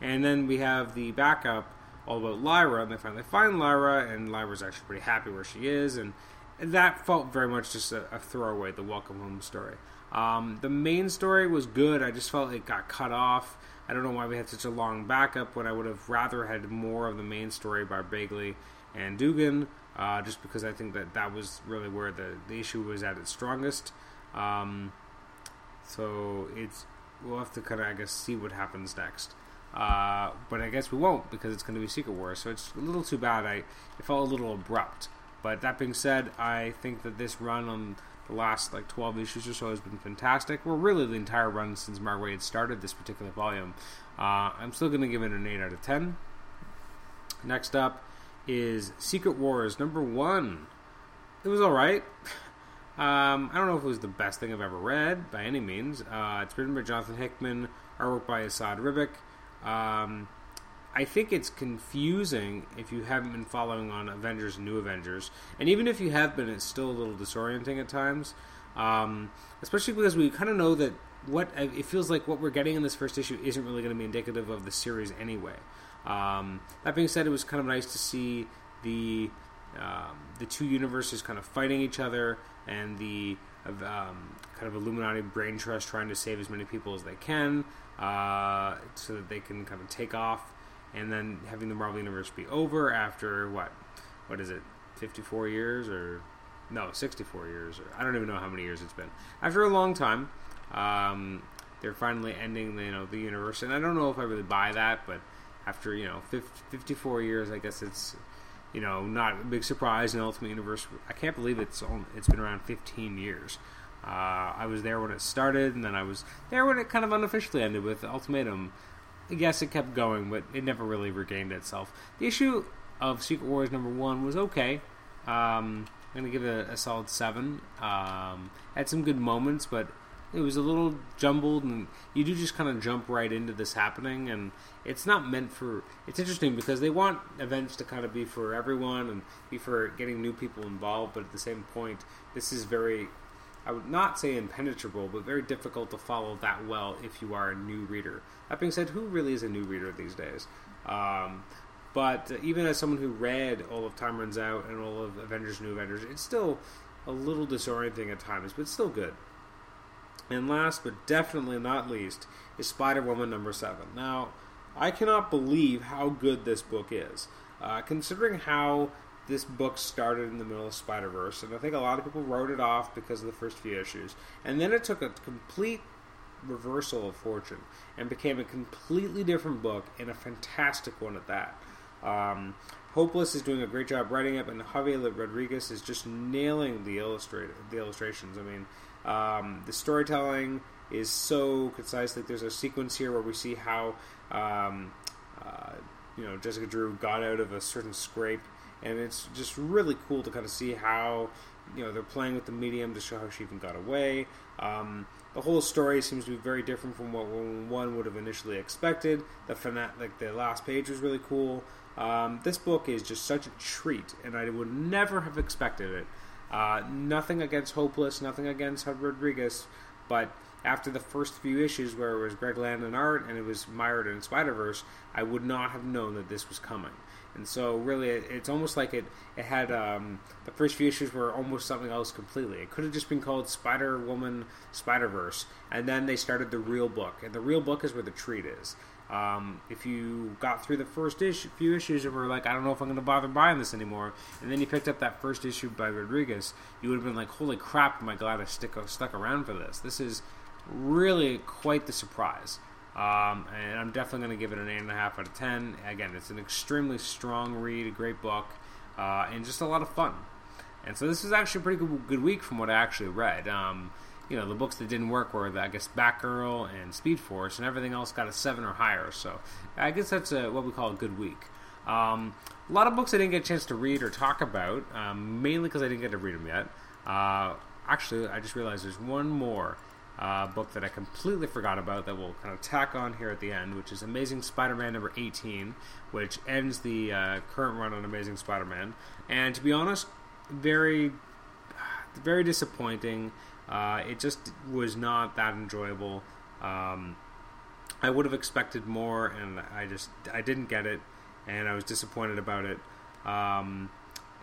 And 0.00 0.24
then 0.24 0.46
we 0.46 0.58
have 0.58 0.94
the 0.94 1.12
backup 1.12 1.70
all 2.06 2.18
about 2.18 2.40
Lyra, 2.40 2.82
and 2.82 2.92
they 2.92 2.96
finally 2.96 3.22
find 3.22 3.58
Lyra, 3.58 4.08
and 4.08 4.32
Lyra's 4.32 4.62
actually 4.62 4.86
pretty 4.86 5.02
happy 5.02 5.30
where 5.30 5.44
she 5.44 5.68
is, 5.68 5.96
and, 5.96 6.14
that 6.60 7.06
felt 7.06 7.32
very 7.32 7.46
much 7.46 7.72
just 7.72 7.92
a, 7.92 8.12
a 8.12 8.18
throwaway, 8.18 8.72
the 8.72 8.82
welcome 8.82 9.20
home 9.20 9.40
story. 9.40 9.76
Um, 10.10 10.58
the 10.60 10.68
main 10.68 11.08
story 11.08 11.46
was 11.46 11.66
good. 11.66 12.02
I 12.02 12.10
just 12.10 12.30
felt 12.30 12.52
it 12.52 12.66
got 12.66 12.88
cut 12.88 13.12
off. 13.12 13.56
I 13.88 13.94
don't 13.94 14.02
know 14.02 14.10
why 14.10 14.26
we 14.26 14.36
had 14.36 14.48
such 14.48 14.64
a 14.64 14.70
long 14.70 15.06
backup 15.06 15.54
when 15.54 15.66
I 15.66 15.72
would 15.72 15.86
have 15.86 16.08
rather 16.08 16.46
had 16.46 16.70
more 16.70 17.06
of 17.06 17.16
the 17.16 17.22
main 17.22 17.50
story 17.50 17.84
by 17.84 18.02
Bagley 18.02 18.56
and 18.94 19.18
Duggan, 19.18 19.68
uh, 19.96 20.20
just 20.22 20.42
because 20.42 20.64
I 20.64 20.72
think 20.72 20.94
that 20.94 21.14
that 21.14 21.32
was 21.32 21.60
really 21.66 21.88
where 21.88 22.10
the, 22.10 22.36
the 22.48 22.58
issue 22.58 22.82
was 22.82 23.02
at 23.02 23.16
its 23.18 23.30
strongest. 23.30 23.92
Um, 24.34 24.92
so 25.86 26.48
it's 26.56 26.86
we'll 27.24 27.38
have 27.38 27.52
to 27.52 27.60
kind 27.60 27.80
of 27.80 27.86
I 27.86 27.92
guess 27.94 28.10
see 28.10 28.36
what 28.36 28.52
happens 28.52 28.96
next. 28.96 29.34
Uh, 29.74 30.30
but 30.48 30.60
I 30.60 30.70
guess 30.70 30.90
we 30.90 30.98
won't 30.98 31.30
because 31.30 31.52
it's 31.52 31.62
going 31.62 31.74
to 31.74 31.80
be 31.80 31.86
Secret 31.86 32.12
Wars. 32.12 32.40
so 32.40 32.50
it's 32.50 32.72
a 32.76 32.80
little 32.80 33.02
too 33.02 33.18
bad. 33.18 33.44
I 33.44 33.64
it 33.98 34.04
felt 34.04 34.26
a 34.26 34.30
little 34.30 34.54
abrupt. 34.54 35.08
But 35.42 35.60
that 35.60 35.78
being 35.78 35.94
said, 35.94 36.30
I 36.38 36.74
think 36.82 37.02
that 37.02 37.18
this 37.18 37.40
run 37.40 37.68
on 37.68 37.96
the 38.26 38.34
last 38.34 38.72
like 38.72 38.88
12 38.88 39.18
issues 39.18 39.48
or 39.48 39.54
so 39.54 39.70
has 39.70 39.80
been 39.80 39.98
fantastic. 39.98 40.64
Well, 40.64 40.76
really 40.76 41.06
the 41.06 41.14
entire 41.14 41.50
run 41.50 41.76
since 41.76 42.00
Mark 42.00 42.20
Waid 42.20 42.42
started 42.42 42.80
this 42.82 42.92
particular 42.92 43.30
volume. 43.30 43.74
Uh, 44.18 44.52
I'm 44.58 44.72
still 44.72 44.88
going 44.88 45.00
to 45.00 45.08
give 45.08 45.22
it 45.22 45.30
an 45.30 45.46
8 45.46 45.60
out 45.60 45.72
of 45.72 45.82
10. 45.82 46.16
Next 47.44 47.76
up 47.76 48.04
is 48.46 48.92
Secret 48.98 49.38
Wars 49.38 49.78
number 49.78 50.02
one. 50.02 50.66
It 51.44 51.48
was 51.48 51.60
all 51.60 51.72
right. 51.72 52.02
Um, 52.98 53.50
I 53.52 53.58
don't 53.58 53.68
know 53.68 53.76
if 53.76 53.84
it 53.84 53.86
was 53.86 54.00
the 54.00 54.08
best 54.08 54.40
thing 54.40 54.52
I've 54.52 54.60
ever 54.60 54.76
read 54.76 55.30
by 55.30 55.44
any 55.44 55.60
means. 55.60 56.02
Uh, 56.02 56.40
it's 56.42 56.58
written 56.58 56.74
by 56.74 56.82
Jonathan 56.82 57.16
Hickman, 57.16 57.68
artwork 58.00 58.26
by 58.26 58.42
Esad 58.42 58.78
Ribic. 58.78 59.10
Um, 59.64 60.26
I 60.94 61.04
think 61.04 61.32
it's 61.32 61.48
confusing 61.48 62.66
if 62.76 62.90
you 62.90 63.04
haven't 63.04 63.30
been 63.30 63.44
following 63.44 63.92
on 63.92 64.08
Avengers 64.08 64.56
and 64.56 64.64
New 64.64 64.78
Avengers, 64.78 65.30
and 65.60 65.68
even 65.68 65.86
if 65.86 66.00
you 66.00 66.10
have 66.10 66.34
been, 66.34 66.48
it's 66.48 66.64
still 66.64 66.90
a 66.90 66.92
little 66.92 67.14
disorienting 67.14 67.80
at 67.80 67.88
times. 67.88 68.34
Um, 68.74 69.30
especially 69.62 69.94
because 69.94 70.16
we 70.16 70.28
kind 70.30 70.50
of 70.50 70.56
know 70.56 70.74
that 70.74 70.92
what 71.26 71.50
it 71.56 71.84
feels 71.84 72.10
like 72.10 72.26
what 72.26 72.40
we're 72.40 72.50
getting 72.50 72.74
in 72.74 72.82
this 72.82 72.94
first 72.94 73.16
issue 73.16 73.38
isn't 73.44 73.64
really 73.64 73.82
going 73.82 73.94
to 73.94 73.98
be 73.98 74.04
indicative 74.04 74.50
of 74.50 74.64
the 74.64 74.72
series 74.72 75.12
anyway. 75.20 75.54
Um, 76.04 76.60
that 76.84 76.94
being 76.94 77.08
said, 77.08 77.26
it 77.26 77.30
was 77.30 77.44
kind 77.44 77.60
of 77.60 77.66
nice 77.66 77.86
to 77.92 77.98
see 77.98 78.46
the 78.82 79.30
um, 79.78 80.18
the 80.38 80.46
two 80.46 80.64
universes 80.64 81.22
kind 81.22 81.38
of 81.38 81.44
fighting 81.44 81.80
each 81.80 82.00
other, 82.00 82.38
and 82.68 82.98
the 82.98 83.36
um, 83.66 84.36
kind 84.56 84.66
of 84.66 84.74
Illuminati 84.74 85.20
brain 85.20 85.58
trust 85.58 85.88
trying 85.88 86.08
to 86.08 86.14
save 86.14 86.40
as 86.40 86.48
many 86.48 86.64
people 86.64 86.94
as 86.94 87.02
they 87.02 87.14
can, 87.16 87.64
uh, 87.98 88.76
so 88.94 89.14
that 89.14 89.28
they 89.28 89.40
can 89.40 89.64
kind 89.64 89.80
of 89.80 89.88
take 89.88 90.14
off, 90.14 90.52
and 90.94 91.12
then 91.12 91.40
having 91.46 91.68
the 91.68 91.74
Marvel 91.74 91.98
universe 91.98 92.30
be 92.30 92.46
over 92.46 92.92
after 92.92 93.50
what, 93.50 93.72
what 94.26 94.40
is 94.40 94.50
it, 94.50 94.62
fifty 94.96 95.22
four 95.22 95.48
years 95.48 95.88
or 95.88 96.22
no, 96.70 96.90
sixty 96.92 97.24
four 97.24 97.46
years, 97.46 97.78
or 97.78 97.84
I 97.96 98.04
don't 98.04 98.16
even 98.16 98.28
know 98.28 98.36
how 98.38 98.48
many 98.48 98.62
years 98.62 98.82
it's 98.82 98.92
been. 98.92 99.10
After 99.42 99.62
a 99.62 99.68
long 99.68 99.94
time, 99.94 100.30
um, 100.72 101.42
they're 101.80 101.94
finally 101.94 102.34
ending, 102.34 102.76
the, 102.76 102.84
you 102.84 102.90
know, 102.90 103.06
the 103.06 103.18
universe, 103.18 103.62
and 103.62 103.72
I 103.72 103.78
don't 103.78 103.94
know 103.94 104.10
if 104.10 104.18
I 104.18 104.22
really 104.22 104.42
buy 104.42 104.72
that, 104.72 105.06
but 105.06 105.20
after 105.66 105.94
you 105.94 106.06
know 106.06 106.20
50, 106.30 106.48
54 106.70 107.22
years, 107.22 107.50
I 107.50 107.58
guess 107.58 107.82
it's 107.82 108.16
you 108.72 108.80
know 108.80 109.04
not 109.04 109.40
a 109.40 109.44
big 109.44 109.64
surprise 109.64 110.14
in 110.14 110.20
Ultimate 110.20 110.48
Universe. 110.48 110.86
I 111.08 111.12
can't 111.12 111.36
believe 111.36 111.58
it's 111.58 111.82
on, 111.82 112.06
it's 112.16 112.28
been 112.28 112.40
around 112.40 112.62
15 112.62 113.18
years. 113.18 113.58
Uh, 114.04 114.54
I 114.56 114.66
was 114.66 114.82
there 114.82 115.00
when 115.00 115.10
it 115.10 115.20
started, 115.20 115.74
and 115.74 115.84
then 115.84 115.94
I 115.94 116.02
was 116.02 116.24
there 116.50 116.64
when 116.64 116.78
it 116.78 116.88
kind 116.88 117.04
of 117.04 117.12
unofficially 117.12 117.62
ended 117.62 117.82
with 117.82 118.04
Ultimatum. 118.04 118.72
Yes, 119.30 119.60
it 119.60 119.70
kept 119.70 119.94
going, 119.94 120.30
but 120.30 120.44
it 120.54 120.64
never 120.64 120.84
really 120.84 121.10
regained 121.10 121.52
itself. 121.52 121.92
The 122.18 122.26
issue 122.26 122.64
of 123.00 123.22
Secret 123.22 123.46
Wars 123.46 123.70
number 123.70 123.90
one 123.90 124.24
was 124.24 124.36
okay. 124.36 124.80
Um, 125.26 125.86
I'm 126.14 126.24
to 126.24 126.30
give 126.30 126.44
it 126.44 126.68
a, 126.68 126.72
a 126.72 126.76
solid 126.76 127.08
seven. 127.08 127.60
Um, 127.80 128.50
had 128.74 128.88
some 128.88 129.02
good 129.02 129.18
moments, 129.18 129.66
but 129.66 129.88
it 130.32 130.40
was 130.40 130.56
a 130.56 130.60
little 130.60 130.94
jumbled, 131.16 131.64
and 131.64 131.86
you 132.14 132.22
do 132.22 132.34
just 132.34 132.54
kind 132.54 132.68
of 132.68 132.82
jump 132.82 133.08
right 133.08 133.32
into 133.32 133.52
this 133.52 133.72
happening, 133.72 134.28
and 134.28 134.52
it's 134.84 135.06
not 135.06 135.28
meant 135.28 135.52
for. 135.52 135.84
It's 136.06 136.18
interesting 136.18 136.54
because 136.54 136.80
they 136.80 136.90
want 136.90 137.18
events 137.38 137.76
to 137.76 137.84
kind 137.84 138.04
of 138.04 138.12
be 138.12 138.24
for 138.24 138.54
everyone 138.54 139.08
and 139.08 139.22
be 139.50 139.58
for 139.58 139.88
getting 139.88 140.20
new 140.20 140.32
people 140.32 140.64
involved, 140.64 141.14
but 141.14 141.24
at 141.24 141.32
the 141.32 141.38
same 141.38 141.64
point, 141.74 142.00
this 142.34 142.52
is 142.52 142.64
very. 142.64 143.08
I 143.66 143.72
would 143.72 143.88
not 143.88 144.18
say 144.18 144.36
impenetrable, 144.36 145.08
but 145.08 145.24
very 145.24 145.42
difficult 145.42 145.90
to 145.90 145.98
follow 145.98 146.38
that 146.40 146.66
well 146.66 146.96
if 147.02 147.20
you 147.20 147.34
are 147.34 147.50
a 147.50 147.56
new 147.56 147.84
reader. 147.84 148.22
That 148.48 148.60
being 148.60 148.72
said, 148.72 148.90
who 148.90 149.02
really 149.02 149.34
is 149.34 149.42
a 149.42 149.48
new 149.48 149.64
reader 149.64 149.92
these 149.92 150.14
days? 150.14 150.46
Um, 150.86 151.44
but 151.92 152.30
even 152.42 152.64
as 152.64 152.78
someone 152.78 152.98
who 152.98 153.08
read 153.08 153.64
all 153.70 153.84
of 153.84 153.94
Time 153.96 154.18
Runs 154.18 154.38
Out 154.38 154.66
and 154.68 154.80
all 154.80 155.02
of 155.02 155.18
Avengers 155.18 155.60
New 155.60 155.72
Avengers, 155.72 156.02
it's 156.04 156.22
still 156.22 156.58
a 157.06 157.12
little 157.12 157.46
disorienting 157.46 158.10
at 158.10 158.20
times, 158.20 158.52
but 158.56 158.68
still 158.68 158.88
good. 158.88 159.14
And 160.30 160.48
last 160.48 160.84
but 160.84 161.06
definitely 161.06 161.58
not 161.58 161.90
least 161.90 162.26
is 162.58 162.66
Spider 162.66 163.02
Woman 163.02 163.30
number 163.30 163.52
seven. 163.52 163.86
Now, 163.94 164.28
I 164.76 164.90
cannot 164.90 165.30
believe 165.30 165.82
how 165.82 166.10
good 166.10 166.44
this 166.44 166.62
book 166.62 166.88
is, 166.90 167.28
uh, 167.60 167.80
considering 167.80 168.40
how 168.40 168.90
this 169.26 169.44
book 169.44 169.76
started 169.78 170.30
in 170.30 170.38
the 170.38 170.44
middle 170.44 170.66
of 170.66 170.74
Spider 170.74 171.08
Verse, 171.08 171.42
and 171.42 171.54
I 171.54 171.58
think 171.58 171.74
a 171.74 171.78
lot 171.78 171.98
of 171.98 172.04
people 172.04 172.22
wrote 172.22 172.50
it 172.50 172.60
off 172.60 172.94
because 172.94 173.20
of 173.20 173.26
the 173.26 173.32
first 173.32 173.58
few 173.58 173.78
issues, 173.78 174.14
and 174.44 174.60
then 174.60 174.72
it 174.72 174.84
took 174.84 175.02
a 175.02 175.10
complete 175.10 175.80
reversal 176.46 177.08
of 177.08 177.16
fortune 177.16 177.60
and 177.96 178.08
became 178.08 178.38
a 178.38 178.44
completely 178.44 179.24
different 179.24 179.62
book 179.62 179.84
and 179.98 180.08
a 180.08 180.14
fantastic 180.14 181.00
one 181.00 181.16
at 181.16 181.26
that. 181.26 181.60
Um, 182.02 182.54
Hopeless 182.92 183.34
is 183.34 183.42
doing 183.42 183.62
a 183.62 183.66
great 183.66 183.86
job 183.86 184.10
writing 184.10 184.36
it, 184.36 184.48
and 184.48 184.62
Javier 184.62 185.16
Rodriguez 185.16 185.70
is 185.70 185.82
just 185.82 186.06
nailing 186.06 186.84
the 186.84 186.98
illustrate 186.98 187.50
the 187.70 187.78
illustrations. 187.78 188.38
I 188.38 188.42
mean, 188.42 188.66
um, 189.04 189.62
the 189.66 189.72
storytelling 189.72 190.60
is 190.90 191.10
so 191.10 191.70
concise. 191.70 192.16
Like 192.16 192.26
there's 192.26 192.42
a 192.42 192.50
sequence 192.50 192.96
here 192.96 193.12
where 193.12 193.22
we 193.22 193.34
see 193.34 193.54
how 193.54 193.94
um, 194.30 194.92
uh, 195.44 195.72
you 196.16 196.24
know 196.24 196.36
Jessica 196.36 196.66
Drew 196.66 196.94
got 196.94 197.22
out 197.22 197.40
of 197.40 197.52
a 197.52 197.60
certain 197.60 197.92
scrape, 197.92 198.40
and 198.82 198.98
it's 198.98 199.28
just 199.34 199.56
really 199.56 199.96
cool 200.08 200.22
to 200.22 200.30
kind 200.30 200.44
of 200.44 200.50
see 200.50 200.72
how 200.74 201.30
you 201.76 201.84
know 201.84 201.92
they're 201.92 202.02
playing 202.02 202.34
with 202.34 202.46
the 202.46 202.52
medium 202.52 202.94
to 202.94 203.00
show 203.00 203.18
how 203.18 203.28
she 203.30 203.44
even 203.44 203.58
got 203.58 203.76
away. 203.76 204.26
Um, 204.58 205.06
the 205.34 205.42
whole 205.42 205.60
story 205.60 206.02
seems 206.02 206.24
to 206.24 206.32
be 206.32 206.36
very 206.36 206.62
different 206.62 206.96
from 206.96 207.12
what 207.12 207.26
one 207.26 207.96
would 207.96 208.06
have 208.06 208.16
initially 208.16 208.56
expected. 208.56 209.22
The 209.46 209.54
fina- 209.54 209.92
like 210.00 210.18
the 210.18 210.32
last 210.32 210.66
page 210.66 210.88
was 210.88 210.98
really 211.00 211.20
cool. 211.20 211.62
Um, 211.96 212.40
this 212.44 212.58
book 212.58 212.88
is 212.88 213.02
just 213.02 213.24
such 213.24 213.46
a 213.46 213.50
treat, 213.58 214.14
and 214.24 214.36
I 214.36 214.48
would 214.50 214.72
never 214.72 215.20
have 215.22 215.36
expected 215.36 215.90
it. 215.90 216.06
Uh, 216.50 216.82
nothing 216.90 217.42
against 217.42 217.74
Hopeless, 217.74 218.22
nothing 218.22 218.46
against 218.46 218.86
Rodriguez, 218.86 219.66
but 220.08 220.30
after 220.64 220.90
the 220.90 221.00
first 221.00 221.34
few 221.34 221.62
issues 221.62 221.94
where 221.94 222.12
it 222.12 222.22
was 222.22 222.34
Greg 222.34 222.56
Landin 222.58 222.94
art 222.94 223.28
and 223.28 223.38
it 223.38 223.44
was 223.44 223.68
mired 223.68 224.06
in 224.06 224.22
Spider 224.22 224.52
Verse, 224.52 224.82
I 225.14 225.22
would 225.22 225.44
not 225.44 225.70
have 225.70 225.84
known 225.84 226.14
that 226.14 226.28
this 226.28 226.48
was 226.48 226.58
coming. 226.58 226.92
And 227.34 227.46
so, 227.46 227.76
really, 227.76 228.08
it, 228.08 228.24
it's 228.30 228.48
almost 228.48 228.76
like 228.76 228.92
it 228.92 229.04
it 229.36 229.44
had 229.44 229.70
um, 229.70 230.18
the 230.44 230.50
first 230.50 230.74
few 230.74 230.88
issues 230.88 231.12
were 231.12 231.32
almost 231.32 231.66
something 231.66 231.90
else 231.90 232.10
completely. 232.10 232.58
It 232.58 232.70
could 232.70 232.84
have 232.84 232.92
just 232.92 233.08
been 233.08 233.20
called 233.20 233.48
Spider 233.48 233.98
Woman 233.98 234.46
Spider 234.72 235.06
Verse, 235.06 235.46
and 235.70 235.88
then 235.88 236.06
they 236.06 236.16
started 236.16 236.50
the 236.50 236.58
real 236.58 236.88
book, 236.88 237.22
and 237.22 237.32
the 237.32 237.40
real 237.40 237.60
book 237.60 237.84
is 237.84 237.92
where 237.92 238.02
the 238.02 238.10
treat 238.10 238.44
is. 238.44 238.74
Um, 239.10 239.62
if 239.70 239.86
you 239.86 240.36
got 240.38 240.64
through 240.64 240.76
the 240.76 240.84
first 240.84 241.22
issue, 241.22 241.48
few 241.56 241.74
issues 241.74 242.04
and 242.04 242.14
were 242.14 242.26
like, 242.26 242.46
I 242.46 242.52
don't 242.52 242.62
know 242.62 242.72
if 242.72 242.80
I'm 242.82 242.88
going 242.88 242.96
to 242.96 243.02
bother 243.02 243.28
buying 243.28 243.58
this 243.58 243.72
anymore, 243.72 244.12
and 244.42 244.52
then 244.52 244.60
you 244.60 244.66
picked 244.66 244.86
up 244.86 244.98
that 244.98 245.22
first 245.22 245.44
issue 245.44 245.70
by 245.70 245.88
Rodriguez, 245.88 246.52
you 246.82 246.90
would 246.90 246.96
have 246.96 247.04
been 247.04 247.14
like, 247.14 247.28
holy 247.28 247.56
crap, 247.56 248.02
am 248.02 248.08
I 248.08 248.16
glad 248.16 248.40
I 248.40 248.44
stick, 248.44 248.72
stuck 248.86 249.14
around 249.14 249.44
for 249.44 249.54
this. 249.54 249.78
This 249.78 249.98
is 249.98 250.22
really 250.70 251.38
quite 251.38 251.86
the 251.86 251.92
surprise. 251.92 252.58
Um, 252.94 253.46
and 253.56 253.78
I'm 253.78 253.92
definitely 253.92 254.26
going 254.26 254.38
to 254.38 254.40
give 254.40 254.52
it 254.52 254.58
an 254.58 254.66
8.5 254.86 254.90
out 254.90 255.18
of 255.20 255.34
10. 255.34 255.76
Again, 255.86 256.10
it's 256.16 256.30
an 256.30 256.38
extremely 256.38 256.98
strong 256.98 257.54
read, 257.54 257.86
a 257.86 257.90
great 257.90 258.20
book, 258.20 258.46
uh, 258.98 259.28
and 259.32 259.44
just 259.44 259.60
a 259.60 259.66
lot 259.66 259.82
of 259.82 259.88
fun. 259.88 260.14
And 260.84 260.96
so 260.96 261.06
this 261.06 261.22
was 261.22 261.32
actually 261.32 261.60
a 261.60 261.62
pretty 261.62 261.78
good, 261.78 262.08
good 262.08 262.22
week 262.22 262.42
from 262.42 262.58
what 262.58 262.68
I 262.68 262.74
actually 262.74 263.10
read. 263.10 263.46
Um, 263.46 263.92
you 264.28 264.36
know, 264.36 264.46
the 264.46 264.54
books 264.54 264.76
that 264.76 264.88
didn't 264.88 265.08
work 265.08 265.32
were, 265.32 265.58
I 265.58 265.68
guess, 265.68 265.88
Batgirl 265.96 266.68
and 266.82 266.94
Speed 266.94 267.18
Force, 267.20 267.58
and 267.58 267.66
everything 267.66 267.92
else 267.92 268.12
got 268.12 268.28
a 268.28 268.32
7 268.32 268.64
or 268.64 268.74
higher. 268.74 269.10
So 269.10 269.40
I 269.76 269.90
guess 269.90 270.10
that's 270.10 270.32
a, 270.32 270.50
what 270.50 270.64
we 270.64 270.72
call 270.72 270.90
a 270.90 270.94
good 270.94 271.18
week. 271.18 271.46
Um, 271.86 272.34
a 272.68 272.72
lot 272.72 272.86
of 272.86 272.94
books 272.96 273.14
I 273.14 273.18
didn't 273.18 273.30
get 273.30 273.44
a 273.44 273.46
chance 273.46 273.64
to 273.66 273.74
read 273.74 274.02
or 274.02 274.10
talk 274.10 274.40
about, 274.40 274.84
um, 274.94 275.40
mainly 275.40 275.68
because 275.68 275.82
I 275.82 275.88
didn't 275.88 276.02
get 276.02 276.10
to 276.10 276.18
read 276.18 276.34
them 276.34 276.46
yet. 276.46 276.66
Uh, 277.06 277.54
actually, 277.88 278.28
I 278.28 278.40
just 278.40 278.54
realized 278.54 278.84
there's 278.84 279.00
one 279.00 279.30
more 279.30 279.78
uh, 280.18 280.46
book 280.48 280.72
that 280.72 280.84
I 280.84 280.88
completely 280.88 281.46
forgot 281.46 281.78
about 281.78 282.04
that 282.06 282.16
we'll 282.16 282.34
kind 282.42 282.52
of 282.52 282.60
tack 282.60 282.94
on 282.94 283.14
here 283.14 283.30
at 283.30 283.40
the 283.40 283.52
end, 283.52 283.74
which 283.74 283.92
is 283.92 284.02
Amazing 284.02 284.42
Spider-Man 284.42 284.92
number 284.92 285.12
18, 285.16 285.74
which 286.10 286.38
ends 286.46 286.80
the 286.80 287.12
uh, 287.12 287.40
current 287.54 287.78
run 287.78 287.94
on 287.94 288.04
Amazing 288.04 288.36
Spider-Man. 288.36 288.94
And 289.28 289.54
to 289.54 289.62
be 289.62 289.72
honest, 289.72 290.06
very, 290.50 291.12
very 292.22 292.42
disappointing. 292.44 293.32
Uh, 293.68 294.02
it 294.08 294.18
just 294.18 294.52
was 294.70 294.96
not 294.96 295.36
that 295.36 295.54
enjoyable. 295.54 296.22
Um, 296.62 297.16
I 298.02 298.10
would 298.10 298.24
have 298.24 298.34
expected 298.34 298.86
more, 298.86 299.26
and 299.26 299.60
I 299.60 299.86
just 299.86 300.10
I 300.32 300.40
didn't 300.40 300.68
get 300.68 300.86
it, 300.86 301.00
and 301.46 301.68
I 301.68 301.74
was 301.74 301.84
disappointed 301.84 302.38
about 302.38 302.64
it. 302.64 302.78
Um, 303.26 303.90